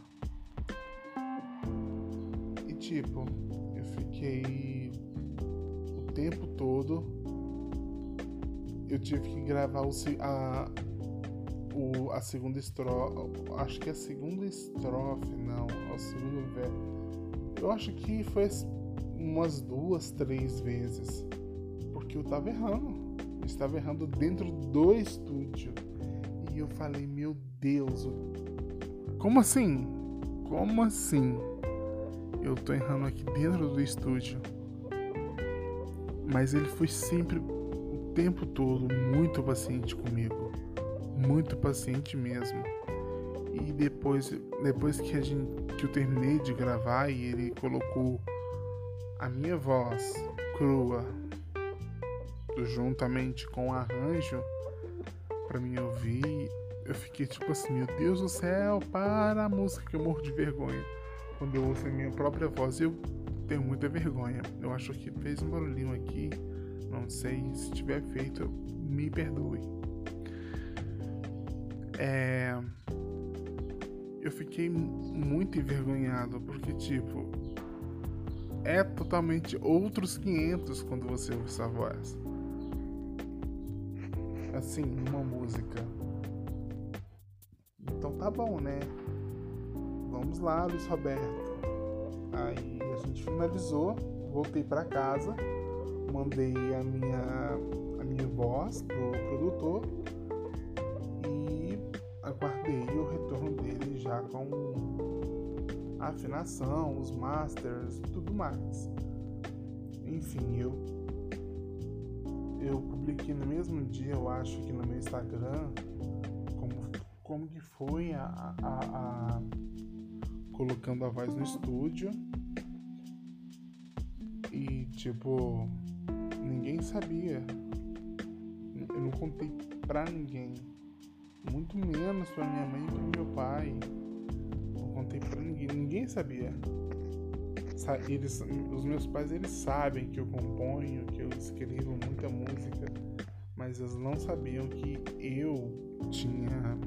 E 2.68 2.74
tipo, 2.76 3.26
eu 3.76 3.84
fiquei 3.84 4.92
o 5.98 6.12
tempo 6.12 6.46
todo. 6.50 7.04
Eu 8.88 9.00
tive 9.00 9.28
que 9.28 9.42
gravar 9.42 9.82
o, 9.82 9.92
a, 10.20 10.70
o, 11.74 12.12
a 12.12 12.22
segunda 12.22 12.60
estrofe. 12.60 13.16
Acho 13.58 13.80
que 13.80 13.90
a 13.90 13.96
segunda 13.96 14.46
estrofe, 14.46 15.36
não, 15.36 15.66
o 15.66 15.98
segundo 15.98 16.54
verso. 16.54 17.60
Eu 17.60 17.72
acho 17.72 17.92
que 17.94 18.24
foi 18.24 18.44
umas 19.20 19.62
duas, 19.62 20.12
três 20.12 20.60
vezes. 20.60 21.26
Porque 21.94 22.18
eu 22.18 22.24
tava 22.24 22.50
errando. 22.50 22.94
Eu 23.40 23.46
estava 23.46 23.78
errando 23.78 24.08
dentro 24.08 24.52
do 24.52 24.94
estúdio. 24.94 25.74
E 26.54 26.60
eu 26.60 26.68
falei, 26.70 27.06
meu 27.06 27.36
Deus, 27.60 28.08
como 29.18 29.40
assim? 29.40 29.88
Como 30.48 30.82
assim? 30.82 31.38
Eu 32.42 32.56
tô 32.56 32.74
errando 32.74 33.06
aqui 33.06 33.24
dentro 33.26 33.68
do 33.70 33.82
estúdio. 33.82 34.40
Mas 36.32 36.54
ele 36.54 36.66
foi 36.66 36.88
sempre 36.88 37.40
o 37.40 38.12
tempo 38.16 38.46
todo 38.46 38.88
muito 39.14 39.44
paciente 39.44 39.96
comigo. 39.96 40.52
Muito 41.16 41.58
paciente 41.58 42.16
mesmo. 42.16 42.64
E 43.54 43.74
depois, 43.74 44.32
depois 44.64 45.00
que, 45.02 45.18
a 45.18 45.22
gente, 45.22 45.50
que 45.78 45.86
eu 45.86 45.92
terminei 45.92 46.40
de 46.40 46.54
gravar 46.54 47.10
e 47.10 47.26
ele 47.26 47.52
colocou 47.60 48.22
a 49.20 49.30
minha 49.30 49.58
voz 49.58 50.14
crua 50.58 51.06
juntamente 52.66 53.48
com 53.48 53.70
o 53.70 53.74
arranjo 53.74 54.42
para 55.48 55.60
mim 55.60 55.78
ouvir, 55.80 56.50
eu 56.86 56.94
fiquei 56.94 57.26
tipo 57.26 57.52
assim, 57.52 57.74
meu 57.74 57.88
Deus 57.98 58.22
do 58.22 58.30
céu, 58.30 58.80
para 58.92 59.46
a 59.46 59.50
música 59.50 59.84
que 59.90 59.96
eu 59.96 60.04
morro 60.04 60.22
de 60.22 60.32
vergonha. 60.32 60.84
Quando 61.38 61.56
eu 61.56 61.66
ouço 61.66 61.88
a 61.88 61.90
minha 61.90 62.12
própria 62.12 62.48
voz, 62.48 62.80
eu 62.80 62.94
tenho 63.48 63.62
muita 63.62 63.90
vergonha. 63.90 64.42
Eu 64.62 64.72
acho 64.72 64.94
que 64.94 65.10
fez 65.10 65.42
um 65.42 65.50
barulhinho 65.50 65.94
aqui, 65.94 66.30
não 66.90 67.10
sei, 67.10 67.44
se 67.56 67.72
tiver 67.72 68.02
feito, 68.02 68.48
me 68.48 69.10
perdoe. 69.10 69.60
É... 71.98 72.56
Eu 74.22 74.32
fiquei 74.32 74.70
muito 74.70 75.58
envergonhado, 75.58 76.40
porque 76.42 76.74
tipo, 76.74 77.32
é 78.70 78.84
totalmente 78.84 79.58
outros 79.62 80.18
500 80.18 80.84
quando 80.84 81.08
você 81.08 81.34
ouve 81.34 81.46
essa 81.46 81.68
voz. 81.68 82.18
Assim, 84.54 84.84
uma 85.08 85.24
música 85.24 85.84
então 87.98 88.14
tá 88.14 88.30
bom, 88.30 88.60
né? 88.60 88.80
Vamos 90.12 90.40
lá, 90.40 90.66
Luiz 90.66 90.86
Roberto. 90.88 91.60
Aí 92.32 92.80
a 92.94 93.08
gente 93.08 93.24
finalizou, 93.24 93.96
voltei 94.32 94.64
para 94.64 94.86
casa, 94.86 95.36
mandei 96.14 96.54
a 96.76 96.84
minha, 96.84 97.58
a 98.00 98.04
minha 98.04 98.28
voz 98.28 98.82
pro 98.84 99.12
produtor 99.28 99.82
afinação, 106.10 107.00
os 107.00 107.12
masters 107.12 108.00
tudo 108.14 108.34
mais. 108.34 108.90
Enfim, 110.06 110.58
eu 110.58 110.74
eu 112.62 112.82
publiquei 112.82 113.34
no 113.34 113.46
mesmo 113.46 113.84
dia, 113.86 114.14
eu 114.14 114.30
acho 114.30 114.60
que 114.62 114.72
no 114.72 114.86
meu 114.86 114.98
Instagram, 114.98 115.72
como 117.30 117.48
que 117.48 117.60
foi 117.60 118.12
a, 118.14 118.56
a, 118.64 118.80
a 118.84 119.42
colocando 120.52 121.06
a 121.06 121.10
voz 121.10 121.34
no 121.36 121.44
estúdio. 121.44 122.10
E 124.52 124.86
tipo 124.88 125.70
ninguém 126.44 126.82
sabia. 126.82 127.46
Eu 128.90 129.00
não 129.00 129.12
contei 129.12 129.52
pra 129.86 130.06
ninguém. 130.06 130.56
Muito 131.52 131.78
menos 131.78 132.28
pra 132.32 132.46
minha 132.46 132.66
mãe 132.66 132.84
e 132.84 132.92
pro 132.92 133.24
meu 133.24 133.34
pai 133.36 133.76
contei 135.10 135.20
pra 135.20 135.42
ninguém 135.42 135.68
ninguém 135.68 136.08
sabia 136.08 136.54
eles, 138.08 138.40
os 138.72 138.86
meus 138.86 139.08
pais 139.08 139.32
eles 139.32 139.50
sabem 139.50 140.10
que 140.10 140.20
eu 140.20 140.28
componho 140.28 141.06
que 141.08 141.22
eu 141.22 141.30
escrevo 141.30 141.92
muita 141.92 142.30
música 142.30 142.94
mas 143.56 143.80
eles 143.80 143.96
não 143.96 144.18
sabiam 144.20 144.68
que 144.68 145.00
eu 145.20 145.72
tinha 146.12 146.78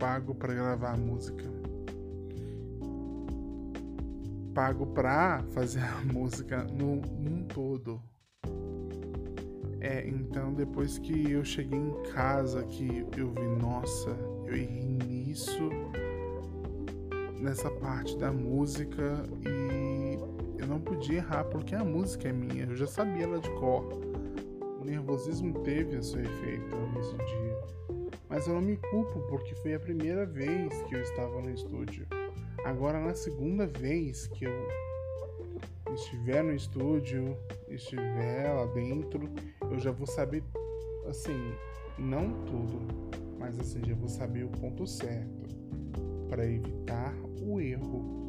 pago 0.00 0.34
para 0.34 0.54
gravar 0.54 0.96
música. 0.96 1.44
Pago 4.54 4.86
para 4.86 5.44
fazer 5.50 5.84
a 5.84 6.00
música 6.12 6.64
no, 6.64 7.00
todo. 7.44 8.02
É, 9.78 10.08
então 10.08 10.52
depois 10.52 10.98
que 10.98 11.30
eu 11.30 11.44
cheguei 11.44 11.78
em 11.78 12.02
casa 12.12 12.64
que 12.64 13.06
eu 13.16 13.30
vi, 13.30 13.46
nossa, 13.62 14.16
eu 14.50 14.56
errei 14.56 14.98
nisso, 15.06 15.70
nessa 17.38 17.70
parte 17.70 18.18
da 18.18 18.32
música 18.32 19.22
e 19.46 20.18
eu 20.60 20.66
não 20.66 20.80
podia 20.80 21.18
errar 21.18 21.44
porque 21.44 21.74
a 21.74 21.84
música 21.84 22.28
é 22.28 22.32
minha, 22.32 22.64
eu 22.64 22.76
já 22.76 22.86
sabia 22.86 23.24
ela 23.24 23.38
de 23.38 23.48
cor. 23.50 23.84
O 24.80 24.84
nervosismo 24.84 25.60
teve 25.60 25.96
o 25.96 26.02
seu 26.02 26.20
efeito 26.20 26.76
nesse 26.94 27.16
dia. 27.16 27.60
Mas 28.28 28.46
eu 28.46 28.54
não 28.54 28.60
me 28.60 28.76
culpo 28.76 29.20
porque 29.28 29.54
foi 29.56 29.74
a 29.74 29.80
primeira 29.80 30.26
vez 30.26 30.82
que 30.82 30.94
eu 30.94 31.02
estava 31.02 31.40
no 31.40 31.50
estúdio. 31.50 32.06
Agora, 32.64 32.98
na 33.00 33.14
segunda 33.14 33.66
vez 33.66 34.26
que 34.26 34.44
eu 34.44 34.68
estiver 35.94 36.42
no 36.42 36.54
estúdio, 36.54 37.36
estiver 37.68 38.52
lá 38.52 38.66
dentro, 38.66 39.28
eu 39.70 39.78
já 39.78 39.90
vou 39.90 40.06
saber, 40.06 40.42
assim, 41.08 41.52
não 41.98 42.32
tudo, 42.44 43.10
mas 43.40 43.58
assim, 43.58 43.80
já 43.84 43.94
vou 43.94 44.08
saber 44.08 44.44
o 44.44 44.50
ponto 44.50 44.86
certo 44.86 45.48
para 46.28 46.46
evitar 46.46 47.12
o 47.42 47.58
erro. 47.58 48.26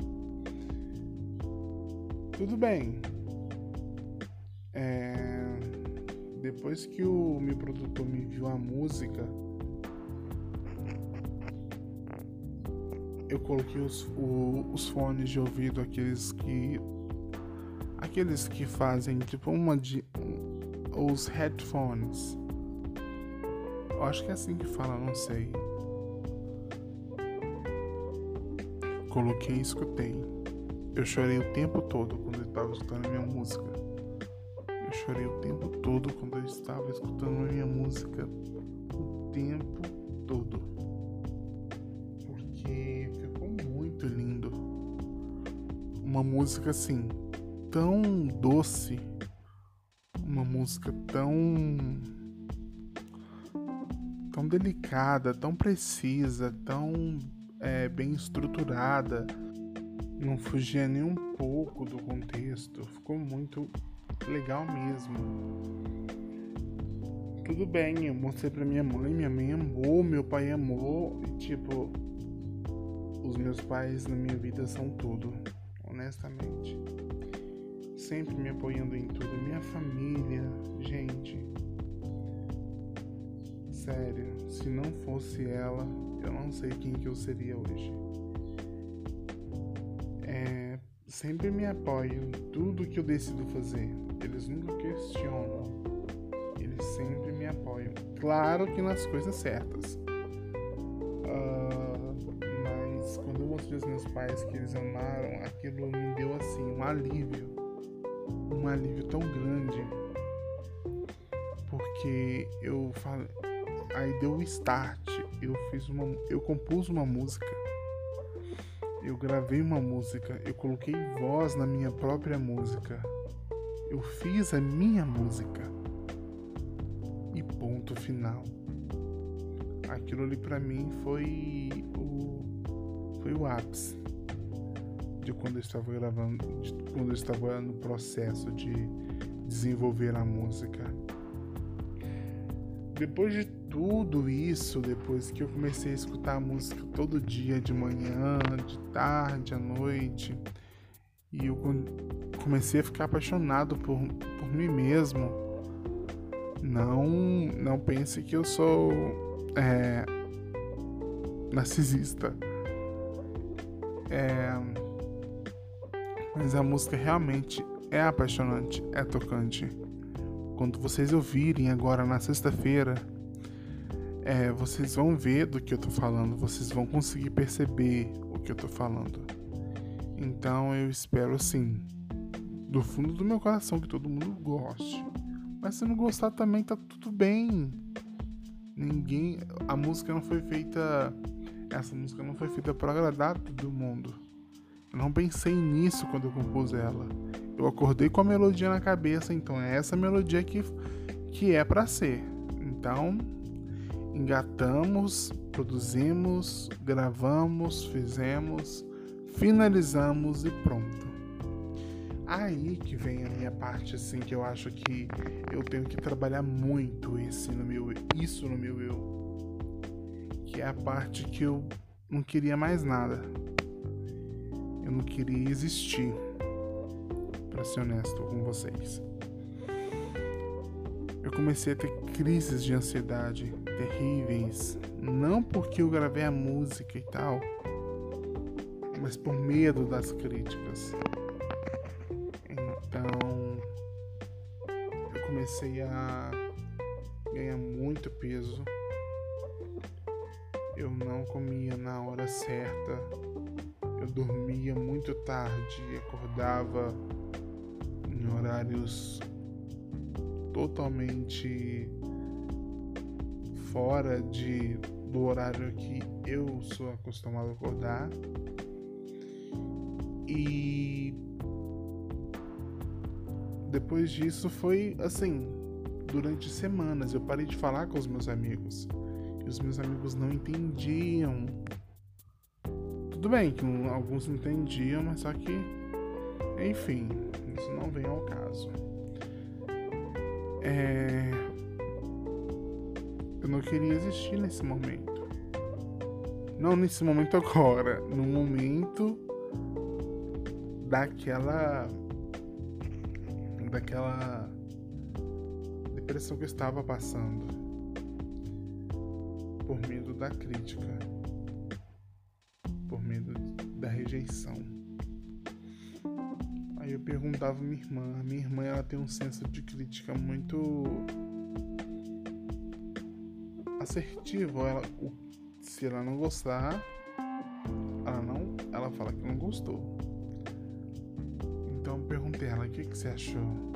Tudo 2.31 2.55
bem. 2.55 2.99
É... 4.73 5.13
Depois 6.41 6.87
que 6.87 7.03
o 7.03 7.39
meu 7.39 7.55
produtor 7.55 8.05
me 8.05 8.25
viu 8.25 8.47
a 8.47 8.57
música, 8.57 9.27
eu 13.29 13.39
coloquei 13.39 13.79
os, 13.79 14.07
o, 14.17 14.71
os 14.73 14.87
fones 14.89 15.29
de 15.29 15.39
ouvido, 15.39 15.81
aqueles 15.81 16.31
que. 16.31 16.79
Aqueles 17.97 18.47
que 18.47 18.65
fazem 18.65 19.19
tipo 19.19 19.51
uma 19.51 19.77
de. 19.77 20.03
Os 20.95 21.27
headphones. 21.27 22.40
Acho 24.03 24.23
que 24.23 24.29
é 24.29 24.33
assim 24.33 24.55
que 24.55 24.65
fala, 24.65 24.97
não 24.97 25.13
sei. 25.15 25.49
Coloquei 29.09 29.55
e 29.55 29.61
escutei. 29.61 30.15
Eu 30.95 31.05
chorei 31.05 31.39
o 31.39 31.53
tempo 31.53 31.81
todo 31.81 32.17
quando 32.17 32.39
eu 32.39 32.47
estava 32.47 32.71
escutando 32.71 33.09
minha 33.09 33.25
música. 33.25 33.65
Eu 34.67 34.91
chorei 34.93 35.25
o 35.25 35.39
tempo 35.39 35.69
todo 35.77 36.13
quando 36.13 36.37
eu 36.37 36.45
estava 36.45 36.89
escutando 36.89 37.51
minha 37.51 37.65
música. 37.65 38.27
O 38.93 39.29
tempo 39.31 39.81
todo. 40.27 40.71
uma 46.11 46.23
música 46.23 46.71
assim 46.71 47.07
tão 47.71 48.01
doce, 48.41 48.99
uma 50.23 50.43
música 50.43 50.93
tão 51.07 51.33
tão 54.31 54.47
delicada, 54.47 55.33
tão 55.33 55.55
precisa, 55.55 56.55
tão 56.65 57.19
é, 57.59 57.89
bem 57.89 58.13
estruturada, 58.13 59.27
não 60.19 60.37
fugia 60.37 60.87
nem 60.87 61.03
um 61.03 61.15
pouco 61.15 61.83
do 61.83 62.01
contexto, 62.01 62.85
ficou 62.85 63.17
muito 63.17 63.69
legal 64.27 64.65
mesmo. 64.65 65.15
tudo 67.45 67.65
bem, 67.65 68.05
eu 68.05 68.13
mostrei 68.13 68.49
pra 68.49 68.63
minha 68.63 68.83
mãe, 68.83 69.13
minha 69.13 69.29
mãe 69.29 69.51
amou, 69.51 70.03
meu 70.03 70.23
pai 70.23 70.51
amou, 70.51 71.21
e 71.27 71.37
tipo, 71.37 71.91
os 73.23 73.35
meus 73.35 73.59
pais 73.59 74.07
na 74.07 74.15
minha 74.15 74.37
vida 74.37 74.65
são 74.65 74.89
tudo, 74.91 75.33
honestamente. 75.83 76.77
Sempre 77.97 78.35
me 78.35 78.49
apoiando 78.49 78.95
em 78.95 79.07
tudo, 79.07 79.43
minha 79.43 79.61
família, 79.61 80.43
gente. 80.79 81.37
Sério, 83.81 84.27
se 84.47 84.69
não 84.69 84.83
fosse 85.03 85.43
ela, 85.49 85.87
eu 86.23 86.31
não 86.31 86.51
sei 86.51 86.69
quem 86.69 86.93
que 86.93 87.07
eu 87.07 87.15
seria 87.15 87.57
hoje. 87.57 87.91
É, 90.21 90.77
sempre 91.07 91.49
me 91.49 91.65
apoiam 91.65 92.25
em 92.25 92.51
tudo 92.51 92.85
que 92.85 92.99
eu 92.99 93.03
decido 93.03 93.43
fazer. 93.47 93.89
Eles 94.23 94.47
nunca 94.47 94.75
questionam. 94.75 95.63
Eles 96.59 96.85
sempre 96.85 97.31
me 97.31 97.47
apoiam. 97.47 97.91
Claro 98.19 98.67
que 98.67 98.83
nas 98.83 99.03
coisas 99.07 99.33
certas. 99.33 99.95
Uh, 101.25 102.13
mas 102.63 103.17
quando 103.17 103.41
eu 103.41 103.47
mostrei 103.47 103.73
aos 103.73 103.85
meus 103.85 104.05
pais 104.09 104.43
que 104.43 104.57
eles 104.57 104.75
amaram, 104.75 105.43
aquilo 105.43 105.87
me 105.87 106.13
deu 106.13 106.35
assim 106.35 106.61
um 106.61 106.83
alívio. 106.83 107.49
Um 108.53 108.67
alívio 108.67 109.05
tão 109.05 109.21
grande. 109.21 109.83
Porque 111.67 112.47
eu 112.61 112.91
falei 112.93 113.27
aí 113.95 114.19
deu 114.19 114.35
o 114.35 114.41
start. 114.41 114.99
Eu 115.41 115.55
fiz 115.69 115.87
uma, 115.89 116.05
eu 116.29 116.39
compus 116.39 116.89
uma 116.89 117.05
música. 117.05 117.47
Eu 119.03 119.17
gravei 119.17 119.61
uma 119.61 119.79
música, 119.79 120.39
eu 120.45 120.53
coloquei 120.53 120.93
voz 121.19 121.55
na 121.55 121.65
minha 121.65 121.91
própria 121.91 122.37
música. 122.37 123.01
Eu 123.89 124.01
fiz 124.01 124.53
a 124.53 124.61
minha 124.61 125.05
música. 125.05 125.63
E 127.35 127.41
ponto 127.41 127.99
final. 127.99 128.43
Aquilo 129.89 130.23
ali 130.23 130.37
para 130.37 130.59
mim 130.59 130.89
foi 131.03 131.69
o 131.97 132.21
foi 133.21 133.33
o 133.33 133.45
ápice 133.45 133.95
de 135.23 135.31
quando 135.33 135.57
eu 135.57 135.61
estava 135.61 135.91
gravando, 135.93 136.43
de 136.61 136.73
quando 136.91 137.09
eu 137.09 137.13
estava 137.13 137.61
no 137.61 137.73
processo 137.73 138.51
de 138.51 138.73
desenvolver 139.47 140.15
a 140.15 140.25
música. 140.25 140.83
Depois 142.95 143.33
de 143.33 143.60
tudo 143.71 144.29
isso 144.29 144.81
depois 144.81 145.31
que 145.31 145.41
eu 145.41 145.47
comecei 145.47 145.93
a 145.93 145.95
escutar 145.95 146.39
música 146.39 146.83
todo 146.93 147.21
dia, 147.21 147.59
de 147.59 147.73
manhã, 147.73 148.37
de 148.67 148.77
tarde, 148.89 149.53
à 149.53 149.57
noite. 149.57 150.37
E 151.31 151.45
eu 151.45 151.57
comecei 152.43 152.81
a 152.81 152.83
ficar 152.83 153.05
apaixonado 153.05 153.77
por, 153.77 153.97
por 153.97 154.53
mim 154.53 154.67
mesmo. 154.67 155.31
Não, 156.61 157.07
não 157.57 157.79
pense 157.79 158.21
que 158.21 158.35
eu 158.35 158.43
sou 158.43 158.91
é, 159.55 160.05
narcisista. 161.53 162.35
É, 164.09 164.51
mas 166.35 166.53
a 166.53 166.61
música 166.61 166.97
realmente 166.97 167.65
é 167.89 168.01
apaixonante, 168.01 168.83
é 168.91 169.03
tocante. 169.05 169.69
Quando 170.57 170.77
vocês 170.77 171.13
ouvirem 171.13 171.71
agora 171.71 172.05
na 172.05 172.19
sexta-feira, 172.19 172.95
é, 174.23 174.51
vocês 174.51 174.95
vão 174.95 175.15
ver 175.15 175.45
do 175.45 175.61
que 175.61 175.73
eu 175.73 175.77
tô 175.77 175.89
falando, 175.89 176.35
vocês 176.35 176.71
vão 176.71 176.85
conseguir 176.85 177.29
perceber 177.29 178.11
o 178.33 178.39
que 178.39 178.51
eu 178.51 178.55
tô 178.55 178.67
falando. 178.67 179.21
Então 180.17 180.75
eu 180.75 180.89
espero 180.89 181.35
assim, 181.35 181.81
do 182.69 182.81
fundo 182.81 183.13
do 183.13 183.25
meu 183.25 183.39
coração, 183.39 183.79
que 183.79 183.87
todo 183.87 184.07
mundo 184.07 184.31
goste. 184.41 185.03
Mas 185.61 185.75
se 185.75 185.85
não 185.85 185.95
gostar 185.95 186.31
também 186.31 186.63
tá 186.63 186.75
tudo 186.75 187.11
bem. 187.11 187.71
Ninguém. 188.75 189.39
A 189.67 189.75
música 189.75 190.13
não 190.13 190.21
foi 190.21 190.41
feita. 190.41 191.13
Essa 191.69 191.95
música 191.95 192.23
não 192.23 192.33
foi 192.35 192.49
feita 192.49 192.73
para 192.73 192.91
agradar 192.91 193.37
todo 193.37 193.71
mundo. 193.71 194.13
Eu 194.91 194.99
não 194.99 195.11
pensei 195.11 195.55
nisso 195.55 196.05
quando 196.07 196.25
eu 196.25 196.31
compus 196.31 196.73
ela. 196.73 197.07
Eu 197.57 197.67
acordei 197.67 198.09
com 198.09 198.21
a 198.21 198.23
melodia 198.23 198.69
na 198.69 198.79
cabeça, 198.79 199.33
então 199.33 199.61
é 199.61 199.77
essa 199.77 199.95
melodia 199.95 200.43
que, 200.43 200.63
que 201.31 201.53
é 201.53 201.63
para 201.63 201.85
ser. 201.85 202.23
Então, 202.59 203.17
engatamos, 204.13 205.31
produzimos, 205.51 206.69
gravamos, 206.83 207.85
fizemos, 207.85 208.85
finalizamos 209.35 210.45
e 210.45 210.51
pronto. 210.63 211.11
Aí 212.27 212.77
que 212.77 212.95
vem 212.95 213.25
a 213.25 213.29
minha 213.29 213.51
parte 213.51 213.95
assim 213.95 214.19
que 214.19 214.33
eu 214.33 214.43
acho 214.43 214.71
que 214.71 215.07
eu 215.51 215.61
tenho 215.63 215.83
que 215.83 215.97
trabalhar 215.97 216.41
muito 216.41 217.19
esse 217.19 217.51
no 217.51 217.63
meu 217.63 217.91
isso 218.15 218.47
no 218.47 218.57
meu 218.57 218.81
eu. 218.81 219.49
Que 220.45 220.61
é 220.61 220.67
a 220.67 220.73
parte 220.73 221.25
que 221.25 221.43
eu 221.43 221.63
não 222.09 222.23
queria 222.23 222.55
mais 222.55 222.83
nada. 222.83 223.21
Eu 224.85 224.91
não 224.91 225.01
queria 225.01 225.49
existir. 225.49 226.13
Para 227.49 227.65
ser 227.65 227.81
honesto 227.81 228.21
com 228.23 228.43
vocês. 228.43 229.01
Eu 231.21 231.31
comecei 231.31 231.73
a 231.73 231.75
ter 231.75 231.91
crises 232.13 232.63
de 232.63 232.73
ansiedade 232.73 233.53
terríveis, 233.81 234.77
não 235.01 235.41
porque 235.41 235.81
eu 235.81 235.89
gravei 235.89 236.23
a 236.23 236.31
música 236.31 236.97
e 236.97 237.01
tal, 237.01 237.39
mas 239.01 239.17
por 239.17 239.33
medo 239.33 239.85
das 239.85 240.11
críticas. 240.11 240.93
Então, 242.47 243.57
eu 245.13 245.21
comecei 245.25 245.81
a 245.81 246.31
ganhar 247.33 247.57
muito 247.57 248.09
peso. 248.11 248.63
Eu 250.77 250.89
não 250.89 251.23
comia 251.25 251.75
na 251.75 252.01
hora 252.01 252.27
certa. 252.27 252.99
Eu 253.99 254.07
dormia 254.07 254.75
muito 254.75 255.13
tarde 255.23 255.83
e 255.91 255.97
acordava 255.97 256.93
em 258.11 258.31
horários 258.37 259.19
totalmente 260.53 261.89
fora 263.71 264.21
de, 264.21 264.77
do 265.11 265.23
horário 265.23 265.73
que 265.73 265.99
eu 266.25 266.61
sou 266.61 266.91
acostumado 266.91 267.49
a 267.49 267.51
acordar. 267.53 268.09
E 270.27 271.13
depois 273.69 274.11
disso 274.11 274.49
foi 274.49 274.95
assim, 274.99 275.47
durante 276.07 276.49
semanas 276.49 277.13
eu 277.13 277.21
parei 277.21 277.45
de 277.45 277.55
falar 277.55 277.87
com 277.87 277.97
os 277.97 278.07
meus 278.07 278.27
amigos. 278.27 278.87
E 279.45 279.49
os 279.49 279.59
meus 279.59 279.79
amigos 279.79 280.13
não 280.13 280.31
entendiam. 280.31 281.45
Tudo 283.09 283.29
bem 283.29 283.51
que 283.51 283.65
alguns 283.89 284.27
entendiam, 284.27 285.03
mas 285.03 285.21
só 285.21 285.33
que 285.33 285.51
enfim, 286.59 287.07
isso 287.57 287.71
não 287.71 287.89
vem 287.89 288.05
ao 288.05 288.21
caso. 288.21 288.69
É... 290.61 291.50
Eu 293.41 293.47
não 293.47 293.59
queria 293.59 293.93
existir 293.93 294.39
nesse 294.39 294.63
momento. 294.63 295.27
Não 296.59 296.75
nesse 296.75 297.03
momento 297.03 297.37
agora, 297.37 297.99
no 298.01 298.23
momento 298.23 299.17
daquela 300.87 301.87
daquela 303.71 304.51
depressão 305.95 306.35
que 306.35 306.43
eu 306.43 306.47
estava 306.47 306.83
passando 306.83 307.47
por 309.65 309.79
medo 309.87 310.13
da 310.13 310.29
crítica, 310.29 310.99
por 312.89 313.01
medo 313.01 313.33
da 313.77 313.87
rejeição. 313.87 314.55
Aí 316.77 316.91
eu 316.91 316.99
perguntava 316.99 317.57
minha 317.61 317.81
irmã, 317.81 318.21
minha 318.25 318.41
irmã 318.41 318.63
ela 318.65 318.83
tem 318.83 318.99
um 318.99 319.07
senso 319.07 319.47
de 319.47 319.61
crítica 319.61 320.13
muito 320.13 320.83
assertivo. 323.81 324.65
Ela, 324.65 324.81
se 325.59 325.85
ela 325.85 326.03
não 326.03 326.17
gostar, 326.17 326.83
ela 328.05 328.21
não, 328.21 328.55
ela 328.71 328.89
fala 328.91 329.11
que 329.11 329.25
não 329.25 329.37
gostou. 329.37 329.97
Então 331.79 331.97
eu 331.97 332.03
perguntei 332.03 332.47
a 332.49 332.51
ela 332.51 332.65
o 332.65 332.69
que, 332.69 332.83
que 332.83 332.97
você 332.97 333.09
achou. 333.09 333.71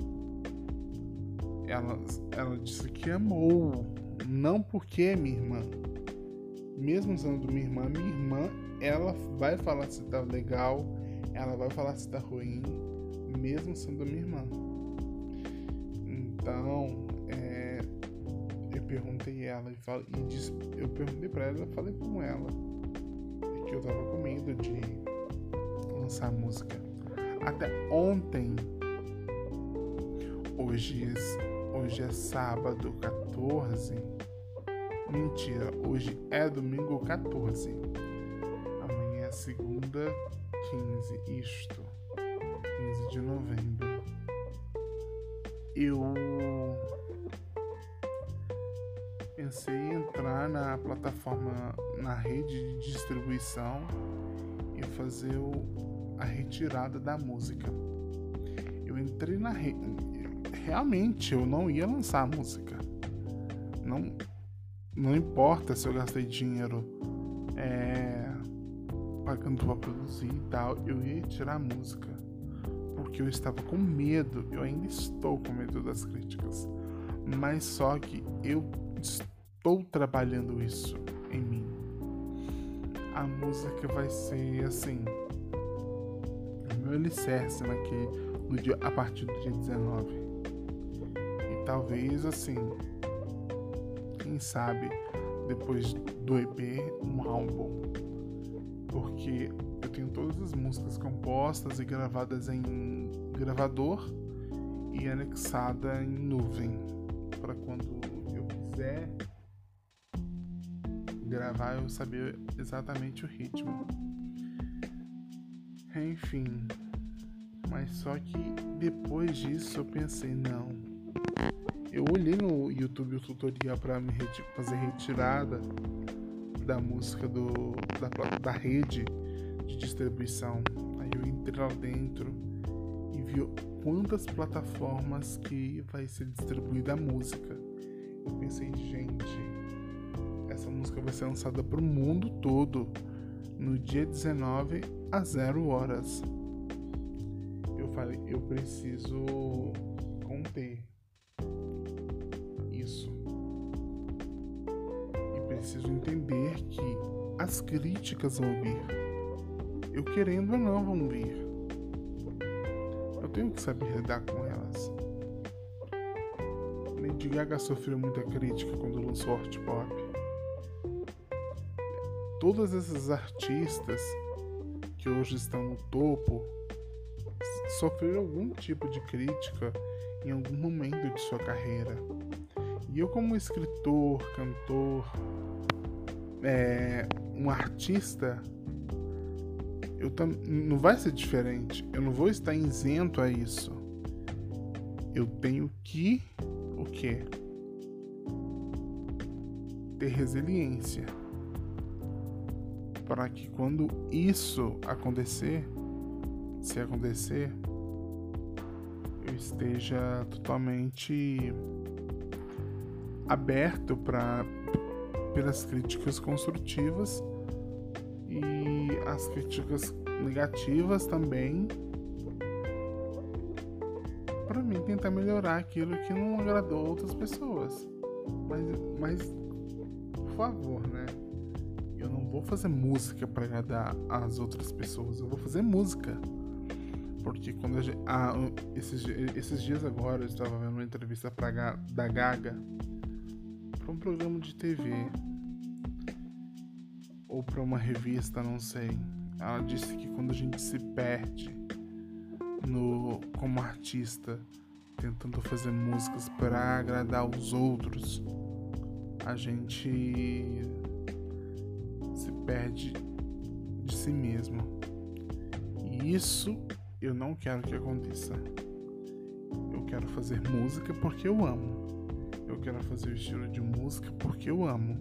Ela, 1.67 1.99
ela 2.31 2.57
disse 2.57 2.89
que 2.89 3.09
amou, 3.09 3.85
não 4.27 4.61
porque 4.61 5.01
é 5.03 5.15
minha 5.15 5.37
irmã. 5.37 5.61
Mesmo 6.77 7.17
sendo 7.17 7.51
minha 7.51 7.65
irmã, 7.65 7.89
minha 7.89 8.07
irmã, 8.07 8.49
ela 8.81 9.13
vai 9.37 9.57
falar 9.57 9.89
se 9.89 10.03
tá 10.03 10.21
legal, 10.21 10.85
ela 11.33 11.55
vai 11.55 11.69
falar 11.69 11.95
se 11.95 12.07
tá 12.09 12.19
ruim, 12.19 12.61
mesmo 13.39 13.75
sendo 13.75 14.05
minha 14.05 14.19
irmã. 14.19 14.43
Então, 16.05 17.04
perguntei 18.81 19.45
ela 19.45 19.71
e, 19.71 19.75
falo, 19.75 20.05
e 20.17 20.21
disse, 20.23 20.51
eu 20.77 20.87
perguntei 20.89 21.29
para 21.29 21.45
ela, 21.45 21.65
falei 21.67 21.93
com 21.93 22.21
ela 22.21 22.47
que 23.67 23.75
eu 23.75 23.81
tava 23.81 24.03
com 24.11 24.21
medo 24.21 24.53
de 24.55 24.79
lançar 25.99 26.31
música. 26.31 26.75
Até 27.41 27.69
ontem, 27.91 28.55
hoje, 30.57 31.13
Hoje 31.75 32.01
é 32.01 32.09
sábado 32.09 32.93
14. 33.01 33.95
Mentira, 35.11 35.71
hoje 35.87 36.17
é 36.31 36.49
domingo 36.49 36.99
14. 36.99 37.69
Amanhã 38.81 39.25
é 39.25 39.31
segunda 39.31 40.11
15, 40.71 41.39
isto. 41.39 41.81
15 42.15 43.09
de 43.11 43.21
novembro. 43.21 43.87
Eu 45.75 46.01
pensei 49.45 49.75
em 49.75 49.93
entrar 49.93 50.49
na 50.49 50.75
plataforma, 50.75 51.75
na 52.01 52.15
rede 52.15 52.79
de 52.79 52.91
distribuição 52.91 53.79
e 54.75 54.81
fazer 54.81 55.37
o, 55.37 55.51
a 56.17 56.25
retirada 56.25 56.99
da 56.99 57.15
música. 57.15 57.71
Eu 58.83 58.97
entrei 58.97 59.37
na 59.37 59.51
rede. 59.51 59.79
Realmente 60.63 61.35
eu 61.35 61.45
não 61.45 61.69
ia 61.69 61.85
lançar 61.85 62.21
a 62.21 62.25
música. 62.25 62.75
Não, 63.83 64.17
não 64.95 65.15
importa 65.15 65.75
se 65.75 65.87
eu 65.87 65.93
gastei 65.93 66.25
dinheiro 66.25 66.83
é, 67.55 68.27
pagando 69.23 69.63
para 69.63 69.75
produzir 69.75 70.33
e 70.33 70.49
tal, 70.49 70.75
eu 70.87 71.03
ia 71.03 71.21
tirar 71.21 71.55
a 71.55 71.59
música. 71.59 72.09
Porque 72.95 73.21
eu 73.21 73.29
estava 73.29 73.61
com 73.61 73.77
medo, 73.77 74.47
eu 74.51 74.63
ainda 74.63 74.87
estou 74.87 75.37
com 75.37 75.53
medo 75.53 75.83
das 75.83 76.03
críticas. 76.03 76.67
Mas 77.37 77.63
só 77.63 77.99
que 77.99 78.23
eu 78.43 78.63
estou 79.65 79.83
trabalhando 79.85 80.61
isso 80.61 80.95
em 81.31 81.41
mim. 81.41 81.65
A 83.15 83.23
música 83.23 83.87
vai 83.87 84.07
ser 84.11 84.63
assim, 84.63 85.03
meu 86.83 86.93
alicerce 86.93 87.63
naquele, 87.63 88.07
no 88.47 88.57
dia, 88.57 88.77
a 88.79 88.91
partir 88.91 89.25
do 89.25 89.33
dia 89.41 89.51
19. 89.51 90.07
E 91.49 91.65
talvez 91.65 92.27
assim, 92.27 92.57
quem 94.19 94.39
sabe, 94.39 94.87
depois 95.47 95.93
do 95.93 96.37
EP, 96.37 96.79
um 97.01 97.27
álbum. 97.27 97.81
Porque 98.87 99.49
eu 99.81 99.89
tenho 99.89 100.09
todas 100.09 100.39
as 100.43 100.53
músicas 100.53 100.95
compostas 100.99 101.79
e 101.79 101.85
gravadas 101.85 102.49
em 102.49 103.09
gravador 103.31 104.13
e 104.93 105.09
anexada 105.09 106.03
em 106.03 106.07
nuvem 106.07 106.79
para 107.41 107.55
quando 107.55 107.99
eu 108.35 108.43
quiser 108.43 109.09
gravar 111.35 111.75
eu 111.75 111.89
saber 111.89 112.39
exatamente 112.57 113.25
o 113.25 113.27
ritmo. 113.27 113.85
Enfim, 115.93 116.45
mas 117.69 117.89
só 117.89 118.17
que 118.17 118.37
depois 118.79 119.35
disso 119.35 119.79
eu 119.79 119.85
pensei, 119.85 120.33
não. 120.33 120.69
Eu 121.91 122.05
olhei 122.13 122.35
no 122.35 122.71
YouTube 122.71 123.17
o 123.17 123.19
tutorial 123.19 123.77
para 123.77 123.99
me 123.99 124.11
reti 124.11 124.41
fazer 124.55 124.75
retirada 124.75 125.59
da 126.65 126.79
música 126.79 127.27
do, 127.27 127.73
da, 127.99 128.37
da 128.39 128.51
rede 128.51 129.03
de 129.67 129.77
distribuição. 129.77 130.63
Aí 130.99 131.09
eu 131.15 131.27
entrei 131.27 131.59
lá 131.59 131.67
dentro 131.67 132.33
e 133.13 133.21
vi 133.21 133.45
quantas 133.83 134.25
plataformas 134.25 135.37
que 135.37 135.83
vai 135.91 136.07
ser 136.07 136.27
distribuída 136.27 136.93
a 136.93 136.97
música. 136.97 137.57
Eu 138.25 138.31
pensei, 138.39 138.73
gente, 138.73 139.54
essa 140.55 140.69
música 140.69 141.01
vai 141.01 141.13
ser 141.13 141.25
lançada 141.25 141.61
para 141.61 141.79
o 141.79 141.83
mundo 141.83 142.29
todo 142.41 142.87
no 143.59 143.77
dia 143.77 144.05
19 144.05 144.81
a 145.11 145.23
0 145.23 145.67
horas. 145.67 146.21
Eu 147.77 147.89
falei, 147.89 148.19
eu 148.25 148.39
preciso 148.41 149.25
conter 150.25 150.81
isso. 152.71 153.11
E 155.35 155.41
preciso 155.47 155.91
entender 155.91 156.55
que 156.69 156.97
as 157.37 157.59
críticas 157.59 158.39
vão 158.39 158.61
vir. 158.61 158.81
Eu 159.93 160.03
querendo 160.03 160.53
ou 160.53 160.57
não 160.57 160.85
vão 160.85 161.07
vir. 161.09 161.35
Eu 163.21 163.27
tenho 163.29 163.51
que 163.51 163.61
saber 163.61 163.93
lidar 163.93 164.21
com 164.21 164.45
elas. 164.45 164.91
Lady 166.97 167.27
Gaga 167.27 167.59
sofreu 167.59 167.99
muita 167.99 168.23
crítica 168.23 168.75
quando 168.77 169.05
lançou 169.05 169.35
Hot 169.35 169.59
Pop 169.59 170.04
todos 172.45 172.75
esses 172.75 173.09
artistas 173.09 173.99
que 174.99 175.09
hoje 175.09 175.35
estão 175.35 175.63
no 175.63 175.77
topo 175.89 176.43
sofreram 177.79 178.19
algum 178.19 178.51
tipo 178.51 178.87
de 178.87 179.01
crítica 179.07 179.73
em 180.23 180.29
algum 180.29 180.55
momento 180.55 181.11
de 181.11 181.21
sua 181.21 181.39
carreira. 181.39 181.97
E 182.93 182.99
eu, 182.99 183.07
como 183.07 183.35
escritor, 183.35 184.21
cantor, 184.35 185.11
é, 186.43 187.07
um 187.33 187.49
artista, 187.49 188.39
eu 189.97 190.13
não 190.47 190.77
vai 190.77 190.99
ser 190.99 191.13
diferente. 191.13 191.83
Eu 191.91 192.03
não 192.03 192.11
vou 192.11 192.29
estar 192.29 192.53
isento 192.53 193.21
a 193.21 193.27
isso. 193.27 193.71
Eu 195.15 195.25
tenho 195.25 195.71
que 195.83 196.21
o 196.77 196.83
quê? 196.83 197.25
Ter 199.97 200.09
resiliência 200.09 201.24
para 203.05 203.27
que 203.29 203.49
quando 203.49 203.87
isso 204.11 204.77
acontecer, 204.85 205.67
se 206.61 206.79
acontecer, 206.79 207.51
eu 209.27 209.35
esteja 209.35 210.25
totalmente 210.29 211.53
aberto 213.27 213.95
para 213.97 214.45
pelas 215.33 215.65
críticas 215.65 216.19
construtivas 216.19 217.23
e 218.29 218.89
as 219.07 219.27
críticas 219.29 219.93
negativas 220.23 221.05
também 221.05 221.67
para 224.47 224.61
mim 224.61 224.81
tentar 224.83 225.11
melhorar 225.11 225.57
aquilo 225.57 225.97
que 226.03 226.13
não 226.13 226.39
agradou 226.39 226.87
outras 226.87 227.13
pessoas. 227.13 227.87
Mas, 228.47 228.61
mas 228.99 229.35
por 230.13 230.29
favor, 230.31 230.87
né? 230.87 231.24
Vou 232.35 232.43
fazer 232.43 232.67
música 232.67 233.25
para 233.25 233.45
agradar 233.45 233.95
as 234.09 234.39
outras 234.39 234.69
pessoas, 234.69 235.21
eu 235.21 235.25
vou 235.25 235.37
fazer 235.39 235.61
música. 235.61 236.19
Porque 237.23 237.53
quando 237.53 237.81
gente, 237.81 237.97
ah, 238.05 238.33
esses, 238.75 239.05
esses 239.37 239.63
dias 239.63 239.85
agora 239.85 240.23
eu 240.23 240.25
estava 240.25 240.59
vendo 240.59 240.71
uma 240.71 240.83
entrevista 240.83 241.31
pra, 241.31 241.77
da 241.93 242.07
Gaga 242.09 242.53
para 243.79 243.89
um 243.89 243.95
programa 243.95 244.37
de 244.41 244.53
TV 244.53 244.91
ou 247.25 247.41
para 247.41 247.61
uma 247.61 247.77
revista, 247.77 248.43
não 248.43 248.59
sei. 248.59 248.89
Ela 249.39 249.61
disse 249.61 249.95
que 249.95 250.09
quando 250.09 250.31
a 250.31 250.35
gente 250.35 250.61
se 250.61 250.77
perde 250.77 251.55
no 252.67 253.21
como 253.39 253.61
artista, 253.61 254.37
tentando 254.97 255.39
fazer 255.39 255.71
músicas 255.71 256.27
para 256.37 256.79
agradar 256.79 257.29
os 257.29 257.53
outros, 257.53 258.21
a 259.25 259.37
gente 259.37 260.74
perde 262.45 262.93
de 263.83 263.95
si 263.95 264.11
mesmo. 264.11 264.61
E 265.83 266.13
isso 266.13 266.57
eu 267.01 267.13
não 267.13 267.35
quero 267.35 267.61
que 267.61 267.75
aconteça. 267.75 268.33
Eu 269.71 269.83
quero 269.85 270.07
fazer 270.09 270.41
música 270.49 270.93
porque 270.93 271.27
eu 271.27 271.45
amo. 271.45 271.85
Eu 272.47 272.59
quero 272.59 272.81
fazer 272.83 273.09
o 273.09 273.13
estilo 273.13 273.47
de 273.47 273.61
música 273.61 274.11
porque 274.19 274.49
eu 274.49 274.65
amo. 274.65 274.97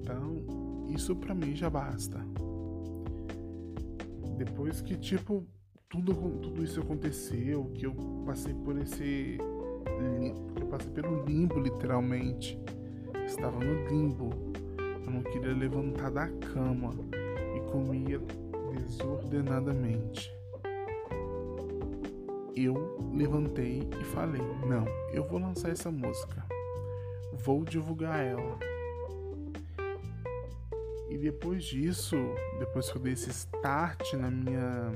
Então, 0.00 0.86
isso 0.88 1.14
para 1.16 1.34
mim 1.34 1.54
já 1.54 1.70
basta. 1.70 2.18
Depois 4.36 4.80
que 4.80 4.96
tipo 4.96 5.46
tudo, 5.88 6.14
tudo 6.40 6.64
isso 6.64 6.80
aconteceu, 6.80 7.70
que 7.74 7.86
eu 7.86 7.94
passei 8.24 8.54
por 8.54 8.78
esse 8.78 9.38
eu 10.58 10.66
passei 10.66 10.90
pelo 10.90 11.24
limbo 11.24 11.60
literalmente. 11.60 12.58
Estava 13.26 13.58
no 13.58 13.88
limbo 13.88 14.30
não 15.12 15.22
queria 15.22 15.54
levantar 15.54 16.10
da 16.10 16.26
cama 16.28 16.90
e 17.54 17.70
comia 17.70 18.18
desordenadamente. 18.74 20.34
Eu 22.56 22.74
levantei 23.12 23.88
e 24.00 24.04
falei: 24.04 24.40
Não, 24.66 24.86
eu 25.12 25.24
vou 25.24 25.38
lançar 25.38 25.70
essa 25.70 25.90
música. 25.90 26.44
Vou 27.32 27.64
divulgar 27.64 28.24
ela. 28.24 28.58
E 31.10 31.18
depois 31.18 31.64
disso, 31.64 32.16
depois 32.58 32.90
que 32.90 32.96
eu 32.96 33.02
dei 33.02 33.12
esse 33.12 33.30
start 33.30 34.14
na 34.14 34.30
minha 34.30 34.92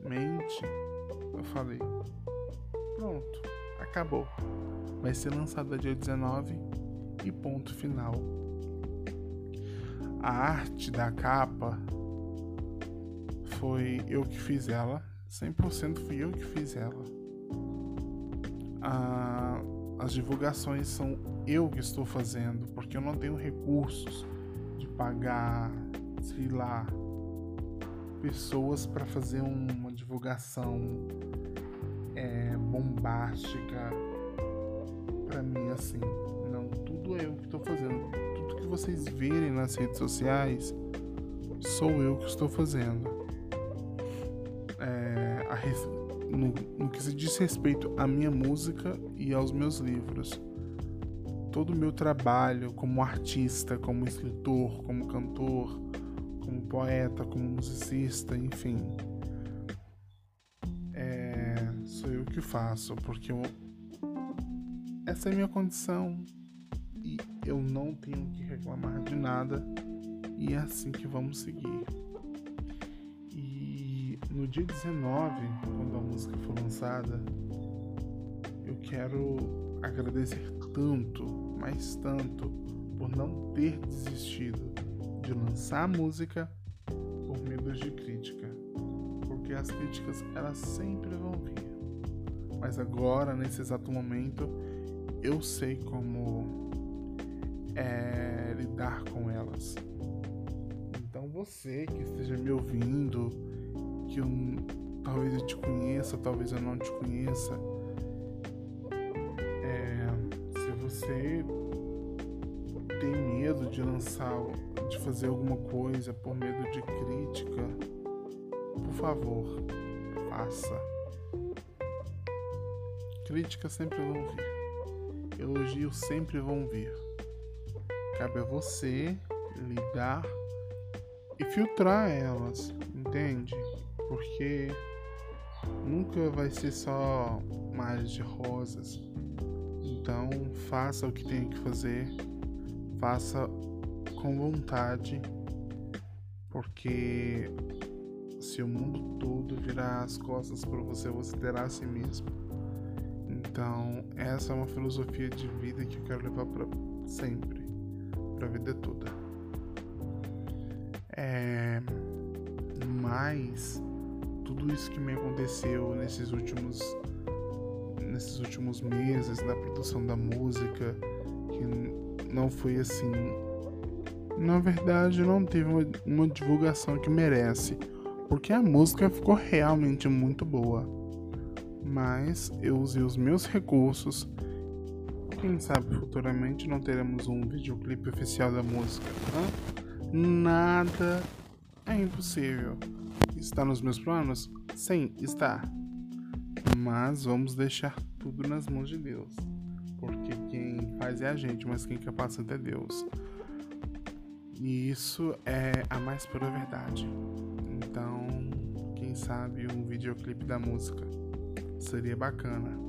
mente, 0.00 0.60
eu 1.32 1.44
falei: 1.44 1.78
Pronto, 2.96 3.42
acabou. 3.80 4.26
Vai 5.00 5.14
ser 5.14 5.34
lançada 5.34 5.78
dia 5.78 5.94
19 5.94 6.54
e 7.24 7.32
ponto 7.32 7.74
final 7.74 8.43
a 10.24 10.30
arte 10.30 10.90
da 10.90 11.12
capa 11.12 11.78
foi 13.58 14.00
eu 14.08 14.22
que 14.22 14.40
fiz 14.40 14.70
ela, 14.70 15.04
100% 15.30 15.98
fui 15.98 16.16
eu 16.16 16.32
que 16.32 16.42
fiz 16.42 16.74
ela. 16.76 17.04
A, 18.80 19.60
as 19.98 20.14
divulgações 20.14 20.88
são 20.88 21.18
eu 21.46 21.68
que 21.68 21.78
estou 21.78 22.06
fazendo, 22.06 22.66
porque 22.72 22.96
eu 22.96 23.02
não 23.02 23.14
tenho 23.14 23.36
recursos 23.36 24.26
de 24.78 24.88
pagar, 24.88 25.70
sei 26.22 26.48
lá, 26.48 26.86
pessoas 28.22 28.86
para 28.86 29.04
fazer 29.04 29.42
uma 29.42 29.92
divulgação 29.92 30.80
é, 32.14 32.56
bombástica 32.56 33.90
para 35.26 35.42
mim 35.42 35.68
assim. 35.68 36.00
Não, 36.50 36.66
tudo 36.82 37.14
eu 37.18 37.34
que 37.36 37.44
estou 37.44 37.60
fazendo. 37.60 38.23
Vocês 38.74 39.04
verem 39.04 39.52
nas 39.52 39.76
redes 39.76 39.98
sociais 39.98 40.74
sou 41.60 42.02
eu 42.02 42.16
que 42.16 42.26
estou 42.26 42.48
fazendo. 42.48 43.08
É, 44.80 45.46
a, 45.48 46.36
no, 46.36 46.52
no 46.76 46.90
que 46.90 47.00
se 47.00 47.14
diz 47.14 47.36
respeito 47.36 47.94
à 47.96 48.04
minha 48.04 48.32
música 48.32 48.98
e 49.16 49.32
aos 49.32 49.52
meus 49.52 49.78
livros. 49.78 50.40
Todo 51.52 51.72
o 51.72 51.76
meu 51.76 51.92
trabalho 51.92 52.72
como 52.72 53.00
artista, 53.00 53.78
como 53.78 54.08
escritor, 54.08 54.82
como 54.82 55.06
cantor, 55.06 55.80
como 56.44 56.60
poeta, 56.62 57.24
como 57.24 57.44
musicista, 57.50 58.36
enfim. 58.36 58.78
É, 60.92 61.54
sou 61.84 62.10
eu 62.10 62.24
que 62.24 62.40
faço, 62.40 62.96
porque 62.96 63.30
eu, 63.30 63.40
essa 65.06 65.28
é 65.28 65.32
a 65.32 65.34
minha 65.36 65.48
condição 65.48 66.24
eu 67.46 67.60
não 67.60 67.94
tenho 67.94 68.26
que 68.30 68.42
reclamar 68.42 69.02
de 69.02 69.14
nada 69.14 69.64
e 70.36 70.54
é 70.54 70.58
assim 70.58 70.90
que 70.90 71.06
vamos 71.06 71.38
seguir. 71.38 71.84
E 73.30 74.18
no 74.30 74.48
dia 74.48 74.64
19, 74.64 75.34
quando 75.76 75.96
a 75.96 76.00
música 76.00 76.36
for 76.38 76.58
lançada, 76.58 77.20
eu 78.64 78.76
quero 78.76 79.36
agradecer 79.82 80.50
tanto, 80.72 81.24
mas 81.58 81.96
tanto, 81.96 82.50
por 82.98 83.08
não 83.14 83.52
ter 83.52 83.78
desistido 83.78 84.72
de 85.22 85.32
lançar 85.32 85.84
a 85.84 85.88
música 85.88 86.50
por 86.84 87.38
medo 87.48 87.72
de 87.72 87.90
crítica, 87.90 88.48
porque 89.26 89.52
as 89.52 89.70
críticas 89.70 90.24
elas 90.34 90.58
sempre 90.58 91.14
vão 91.14 91.32
vir. 91.32 92.58
Mas 92.58 92.78
agora, 92.78 93.36
nesse 93.36 93.60
exato 93.60 93.92
momento, 93.92 94.48
eu 95.22 95.40
sei 95.42 95.76
como 95.76 96.70
é, 97.74 98.54
lidar 98.56 99.02
com 99.04 99.30
elas. 99.30 99.74
Então 101.02 101.28
você 101.28 101.86
que 101.86 102.02
esteja 102.02 102.36
me 102.36 102.50
ouvindo, 102.50 103.30
que 104.08 104.18
eu, 104.18 104.26
talvez 105.02 105.34
eu 105.34 105.46
te 105.46 105.56
conheça, 105.56 106.16
talvez 106.18 106.52
eu 106.52 106.60
não 106.60 106.78
te 106.78 106.90
conheça, 106.92 107.58
é, 109.62 110.08
se 110.58 110.70
você 110.72 111.44
tem 113.00 113.10
medo 113.10 113.68
de 113.70 113.82
lançar 113.82 114.32
de 114.88 114.98
fazer 114.98 115.28
alguma 115.28 115.56
coisa 115.56 116.12
por 116.12 116.34
medo 116.34 116.70
de 116.70 116.82
crítica, 116.82 117.62
por 118.72 118.92
favor, 118.94 119.46
faça. 120.28 120.78
Críticas 123.26 123.72
sempre 123.72 123.98
vão 123.98 124.12
vir. 124.12 125.40
Elogios 125.40 125.96
sempre 125.96 126.38
vão 126.38 126.66
vir. 126.66 127.03
Cabe 128.18 128.38
a 128.38 128.44
você 128.44 129.16
lidar 129.56 130.22
e 131.38 131.44
filtrar 131.44 132.10
elas, 132.10 132.74
entende? 132.94 133.54
Porque 134.08 134.68
nunca 135.84 136.30
vai 136.30 136.50
ser 136.50 136.72
só 136.72 137.40
mares 137.74 138.10
de 138.10 138.22
rosas. 138.22 139.00
Então, 139.82 140.30
faça 140.68 141.06
o 141.06 141.12
que 141.12 141.24
tem 141.24 141.48
que 141.48 141.58
fazer. 141.58 142.06
Faça 143.00 143.48
com 144.20 144.36
vontade, 144.38 145.20
porque 146.48 147.50
se 148.40 148.62
o 148.62 148.68
mundo 148.68 149.18
todo 149.18 149.56
virar 149.56 150.04
as 150.04 150.16
costas 150.16 150.64
para 150.64 150.80
você, 150.80 151.10
você 151.10 151.36
terá 151.36 151.64
a 151.64 151.68
si 151.68 151.84
mesmo. 151.84 152.26
Então, 153.28 154.04
essa 154.16 154.52
é 154.52 154.56
uma 154.56 154.66
filosofia 154.66 155.28
de 155.28 155.48
vida 155.48 155.84
que 155.84 155.96
eu 155.96 156.04
quero 156.04 156.24
levar 156.24 156.46
para 156.46 156.66
sempre, 157.06 157.63
para 158.44 158.46
a 158.46 158.48
vida 158.48 158.74
toda. 158.74 159.06
É, 161.16 161.80
mas 163.00 163.82
tudo 164.44 164.72
isso 164.72 164.90
que 164.90 165.00
me 165.00 165.12
aconteceu 165.12 165.94
nesses 165.94 166.32
últimos 166.32 166.80
nesses 168.00 168.38
últimos 168.38 168.80
meses 168.80 169.42
na 169.42 169.54
produção 169.54 170.04
da 170.06 170.14
música 170.14 170.94
que 171.50 172.32
não 172.32 172.50
foi 172.50 172.76
assim 172.76 173.12
na 174.38 174.58
verdade 174.58 175.22
não 175.22 175.44
teve 175.44 175.68
uma, 175.68 175.86
uma 176.04 176.28
divulgação 176.28 176.98
que 176.98 177.08
merece, 177.08 177.76
porque 178.28 178.52
a 178.52 178.60
música 178.60 179.08
ficou 179.08 179.34
realmente 179.34 180.08
muito 180.08 180.44
boa. 180.44 180.84
Mas 181.84 182.52
eu 182.60 182.78
usei 182.78 183.02
os 183.02 183.16
meus 183.16 183.46
recursos. 183.46 184.28
Quem 185.44 185.60
sabe 185.60 185.94
futuramente 185.96 186.66
não 186.66 186.80
teremos 186.80 187.28
um 187.28 187.42
videoclipe 187.42 188.08
oficial 188.08 188.50
da 188.50 188.62
música. 188.62 189.06
Hã? 189.36 190.10
Nada 190.10 191.22
é 191.84 192.00
impossível. 192.00 192.78
Está 193.36 193.62
nos 193.62 193.82
meus 193.82 193.98
planos? 193.98 194.50
Sim, 194.74 195.12
está. 195.20 195.62
Mas 196.78 197.24
vamos 197.24 197.54
deixar 197.54 197.94
tudo 198.18 198.48
nas 198.48 198.66
mãos 198.66 198.88
de 198.88 198.96
Deus. 198.96 199.36
Porque 199.98 200.32
quem 200.48 200.96
faz 200.96 201.20
é 201.20 201.28
a 201.28 201.36
gente, 201.36 201.66
mas 201.66 201.84
quem 201.84 201.98
capacita 201.98 202.54
é 202.54 202.58
Deus. 202.58 203.04
E 204.58 204.88
isso 204.88 205.34
é 205.44 205.72
a 205.90 206.00
mais 206.00 206.24
pura 206.24 206.50
verdade. 206.50 207.06
Então, 207.84 208.26
quem 208.96 209.14
sabe 209.14 209.66
um 209.70 209.84
videoclipe 209.84 210.46
da 210.46 210.58
música 210.58 211.04
seria 211.78 212.16
bacana. 212.16 212.83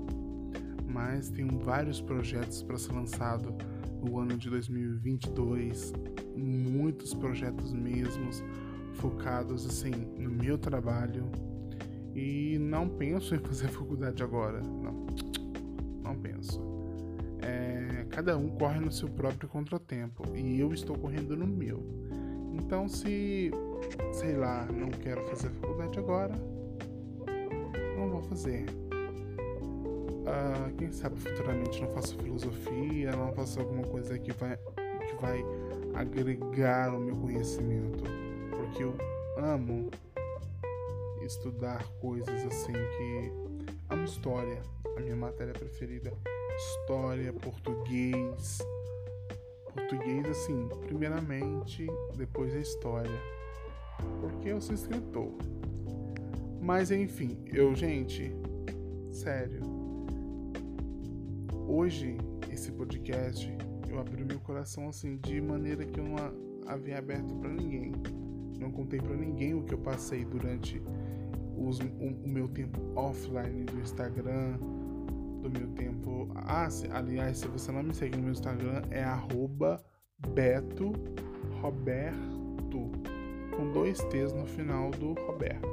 Mas 0.95 1.29
tem 1.29 1.45
vários 1.45 2.01
projetos 2.01 2.63
para 2.63 2.77
ser 2.77 2.93
lançado 2.93 3.53
no 4.01 4.17
ano 4.17 4.37
de 4.37 4.49
2022, 4.49 5.93
muitos 6.35 7.13
projetos 7.13 7.73
mesmos 7.73 8.41
focados 8.93 9.65
assim 9.65 9.91
no 10.17 10.29
meu 10.29 10.57
trabalho 10.57 11.29
e 12.15 12.57
não 12.59 12.87
penso 12.87 13.35
em 13.35 13.39
fazer 13.39 13.67
faculdade 13.75 14.23
agora, 14.23 14.61
não, 14.61 15.05
não 16.01 16.15
penso 16.15 16.75
cada 18.15 18.37
um 18.37 18.47
corre 18.47 18.79
no 18.79 18.91
seu 18.91 19.09
próprio 19.09 19.49
contratempo 19.49 20.23
e 20.33 20.57
eu 20.57 20.73
estou 20.73 20.97
correndo 20.97 21.35
no 21.35 21.45
meu. 21.45 21.83
Então, 22.53 22.87
se, 22.87 23.51
sei 24.13 24.37
lá, 24.37 24.65
não 24.71 24.89
quero 24.89 25.21
fazer 25.27 25.49
faculdade 25.49 25.99
agora, 25.99 26.33
não 27.97 28.09
vou 28.09 28.21
fazer. 28.21 28.65
Uh, 30.25 30.75
quem 30.77 30.91
sabe 30.91 31.19
futuramente 31.19 31.81
não 31.81 31.89
faço 31.91 32.17
filosofia, 32.17 33.11
não 33.11 33.31
faço 33.33 33.59
alguma 33.59 33.83
coisa 33.83 34.17
que 34.17 34.31
vai, 34.33 34.57
que 35.07 35.15
vai 35.21 35.45
agregar 35.93 36.93
o 36.95 36.99
meu 36.99 37.15
conhecimento, 37.15 38.03
porque 38.49 38.83
eu 38.83 38.95
amo 39.37 39.91
estudar 41.23 41.83
coisas 42.01 42.45
assim 42.45 42.73
que 42.73 43.31
amo 43.89 44.03
história, 44.05 44.61
a 44.97 44.99
minha 44.99 45.15
matéria 45.15 45.53
preferida 45.53 46.11
história, 46.55 47.33
português. 47.33 48.59
Português, 49.73 50.25
assim, 50.29 50.69
primeiramente, 50.85 51.85
depois 52.15 52.53
a 52.55 52.59
história. 52.59 53.19
Porque 54.21 54.49
eu 54.49 54.61
sou 54.61 54.73
escritor. 54.73 55.31
Mas 56.61 56.91
enfim, 56.91 57.43
eu, 57.53 57.75
gente, 57.75 58.33
sério. 59.11 59.74
Hoje, 61.77 62.15
esse 62.49 62.71
podcast, 62.71 63.53
eu 63.89 63.99
abri 63.99 64.23
meu 64.23 64.39
coração 64.39 64.87
assim 64.87 65.17
de 65.17 65.41
maneira 65.41 65.83
que 65.83 65.99
eu 65.99 66.05
não 66.05 66.15
havia 66.65 66.97
aberto 66.97 67.35
para 67.35 67.49
ninguém. 67.49 67.91
Não 68.57 68.71
contei 68.71 69.01
para 69.01 69.13
ninguém 69.13 69.53
o 69.53 69.61
que 69.61 69.73
eu 69.73 69.77
passei 69.79 70.23
durante 70.23 70.81
os, 71.53 71.81
o, 71.81 71.83
o 72.23 72.29
meu 72.29 72.47
tempo 72.47 72.79
offline 72.95 73.65
do 73.65 73.77
Instagram, 73.81 74.57
do 75.41 75.49
meu 75.49 75.67
tempo. 75.75 76.29
Ah, 76.33 76.69
se, 76.69 76.87
aliás, 76.89 77.39
se 77.39 77.47
você 77.49 77.73
não 77.73 77.83
me 77.83 77.93
segue 77.93 78.15
no 78.15 78.23
meu 78.23 78.31
Instagram, 78.31 78.81
é 78.89 79.03
arroba 79.03 79.83
Beto 80.29 80.93
Roberto. 81.61 82.89
Com 83.53 83.71
dois 83.73 83.99
T's 84.05 84.31
no 84.31 84.45
final 84.45 84.91
do 84.91 85.11
Roberto. 85.27 85.67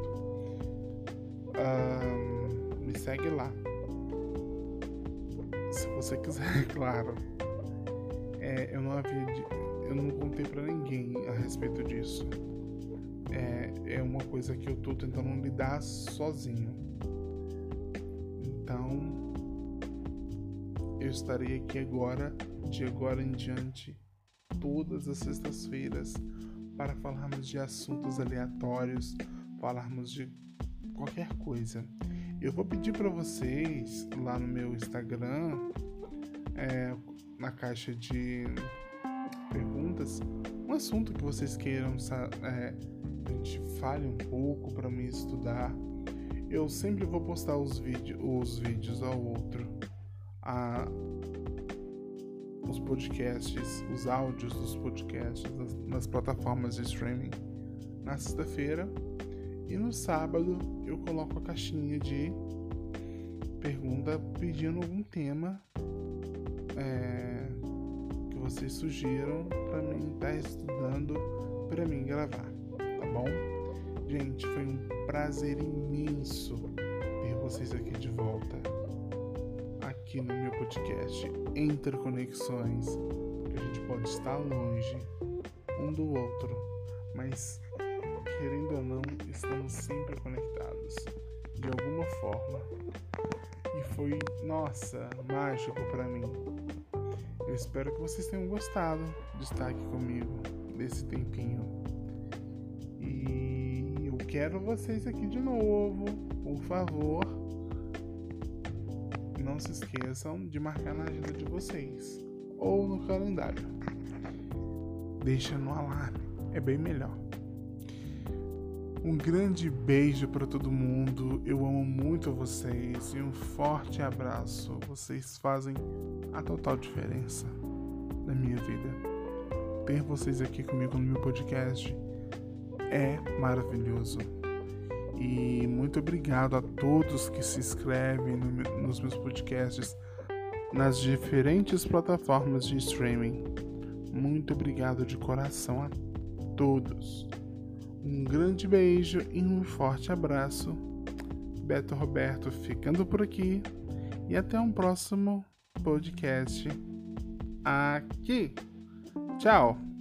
Um, 1.54 2.86
me 2.86 2.98
segue 2.98 3.28
lá. 3.28 3.52
Se 5.72 5.88
você 5.88 6.18
quiser, 6.18 6.66
claro. 6.68 7.14
É, 8.38 8.74
eu 8.74 8.82
não 8.82 8.92
havia. 8.92 9.26
Eu 9.88 9.94
não 9.94 10.10
contei 10.10 10.44
para 10.44 10.62
ninguém 10.62 11.14
a 11.28 11.32
respeito 11.32 11.82
disso. 11.82 12.28
É, 13.30 13.94
é 13.94 14.02
uma 14.02 14.22
coisa 14.24 14.54
que 14.54 14.68
eu 14.68 14.76
tô 14.76 14.94
tentando 14.94 15.34
lidar 15.42 15.80
sozinho. 15.80 16.74
Então, 18.42 19.32
eu 21.00 21.10
estarei 21.10 21.56
aqui 21.56 21.78
agora, 21.78 22.34
de 22.68 22.84
agora 22.84 23.22
em 23.22 23.32
diante, 23.32 23.98
todas 24.60 25.08
as 25.08 25.18
sextas-feiras, 25.18 26.14
para 26.76 26.94
falarmos 26.96 27.48
de 27.48 27.58
assuntos 27.58 28.20
aleatórios, 28.20 29.14
falarmos 29.58 30.10
de 30.12 30.30
qualquer 30.94 31.32
coisa. 31.38 31.82
Eu 32.42 32.50
vou 32.50 32.64
pedir 32.64 32.92
para 32.92 33.08
vocês 33.08 34.08
lá 34.20 34.36
no 34.36 34.48
meu 34.48 34.74
Instagram, 34.74 35.70
é, 36.56 36.92
na 37.38 37.52
caixa 37.52 37.94
de 37.94 38.46
perguntas, 39.52 40.20
um 40.66 40.72
assunto 40.72 41.12
que 41.12 41.22
vocês 41.22 41.56
queiram 41.56 41.96
é, 42.42 42.74
a 43.24 43.30
gente 43.30 43.62
fale 43.78 44.08
um 44.08 44.16
pouco 44.16 44.74
para 44.74 44.90
me 44.90 45.06
estudar. 45.06 45.72
Eu 46.50 46.68
sempre 46.68 47.04
vou 47.04 47.20
postar 47.20 47.56
os, 47.56 47.80
os 48.20 48.58
vídeos 48.58 49.04
ao 49.04 49.24
outro, 49.24 49.64
a, 50.42 50.84
os 52.68 52.80
podcasts, 52.80 53.84
os 53.94 54.08
áudios 54.08 54.52
dos 54.52 54.74
podcasts 54.74 55.48
nas, 55.54 55.74
nas 55.86 56.06
plataformas 56.08 56.74
de 56.74 56.82
streaming 56.82 57.30
na 58.02 58.18
sexta-feira 58.18 58.88
e 59.72 59.76
no 59.78 59.90
sábado 59.90 60.58
eu 60.84 60.98
coloco 60.98 61.38
a 61.38 61.40
caixinha 61.40 61.98
de 61.98 62.30
pergunta 63.58 64.20
pedindo 64.38 64.82
algum 64.82 65.02
tema 65.02 65.62
é, 66.76 67.46
que 68.30 68.36
vocês 68.36 68.74
sugiram 68.74 69.46
para 69.70 69.80
mim 69.80 70.12
estar 70.12 70.28
tá 70.28 70.34
estudando 70.34 71.14
para 71.70 71.86
mim 71.86 72.04
gravar, 72.04 72.52
tá 72.76 73.06
bom? 73.14 73.24
Gente, 74.06 74.46
foi 74.46 74.66
um 74.66 75.06
prazer 75.06 75.58
imenso 75.58 76.54
ter 77.22 77.34
vocês 77.36 77.72
aqui 77.72 77.92
de 77.92 78.10
volta 78.10 78.58
aqui 79.88 80.20
no 80.20 80.34
meu 80.34 80.50
podcast 80.50 81.32
Interconexões, 81.56 82.84
que 83.48 83.56
a 83.58 83.64
gente 83.64 83.80
pode 83.88 84.06
estar 84.06 84.36
longe 84.36 84.98
um 85.80 85.90
do 85.90 86.12
outro, 86.12 86.54
mas 87.14 87.58
querendo 88.42 88.74
ou 88.74 88.82
não, 88.82 89.02
estamos 89.30 89.70
sempre 89.70 90.20
conectados 90.20 90.96
de 91.54 91.68
alguma 91.68 92.04
forma. 92.20 92.58
E 93.78 93.94
foi, 93.94 94.18
nossa, 94.42 95.08
mágico 95.28 95.80
para 95.92 96.08
mim. 96.08 96.24
Eu 97.46 97.54
espero 97.54 97.94
que 97.94 98.00
vocês 98.00 98.26
tenham 98.26 98.48
gostado 98.48 99.04
de 99.36 99.44
estar 99.44 99.68
aqui 99.68 99.84
comigo 99.86 100.42
nesse 100.76 101.04
tempinho. 101.04 101.84
E 103.00 104.06
eu 104.06 104.16
quero 104.26 104.58
vocês 104.58 105.06
aqui 105.06 105.28
de 105.28 105.38
novo, 105.38 106.06
por 106.42 106.60
favor. 106.64 107.24
Não 109.40 109.60
se 109.60 109.70
esqueçam 109.70 110.48
de 110.48 110.58
marcar 110.58 110.94
na 110.94 111.04
agenda 111.04 111.32
de 111.32 111.44
vocês 111.44 112.18
ou 112.58 112.88
no 112.88 113.06
calendário. 113.06 113.62
Deixa 115.22 115.56
no 115.56 115.70
alarme, 115.70 116.18
é 116.52 116.58
bem 116.58 116.76
melhor. 116.76 117.21
Um 119.04 119.16
grande 119.16 119.68
beijo 119.68 120.28
para 120.28 120.46
todo 120.46 120.70
mundo. 120.70 121.42
Eu 121.44 121.66
amo 121.66 121.84
muito 121.84 122.30
vocês 122.30 123.12
e 123.14 123.20
um 123.20 123.32
forte 123.32 124.00
abraço. 124.00 124.78
Vocês 124.86 125.36
fazem 125.38 125.74
a 126.32 126.40
total 126.40 126.76
diferença 126.76 127.46
na 128.24 128.32
minha 128.32 128.56
vida. 128.58 128.94
Ter 129.86 130.02
vocês 130.02 130.40
aqui 130.40 130.62
comigo 130.62 130.96
no 130.96 131.02
meu 131.02 131.20
podcast 131.20 131.92
é 132.92 133.18
maravilhoso. 133.40 134.18
E 135.18 135.66
muito 135.66 135.98
obrigado 135.98 136.56
a 136.56 136.62
todos 136.62 137.28
que 137.28 137.42
se 137.42 137.58
inscrevem 137.58 138.36
no, 138.36 138.52
nos 138.86 139.00
meus 139.00 139.16
podcasts 139.16 139.96
nas 140.72 140.98
diferentes 141.00 141.84
plataformas 141.84 142.68
de 142.68 142.76
streaming. 142.76 143.42
Muito 144.12 144.54
obrigado 144.54 145.04
de 145.04 145.16
coração 145.16 145.82
a 145.82 145.90
todos. 146.56 147.28
Um 148.04 148.24
grande 148.24 148.66
beijo 148.66 149.20
e 149.30 149.42
um 149.42 149.62
forte 149.62 150.10
abraço. 150.10 150.76
Beto 151.62 151.94
Roberto 151.94 152.50
ficando 152.50 153.06
por 153.06 153.22
aqui 153.22 153.62
e 154.28 154.36
até 154.36 154.58
um 154.58 154.72
próximo 154.72 155.44
podcast 155.82 156.68
aqui. 157.64 158.54
Tchau! 159.38 159.91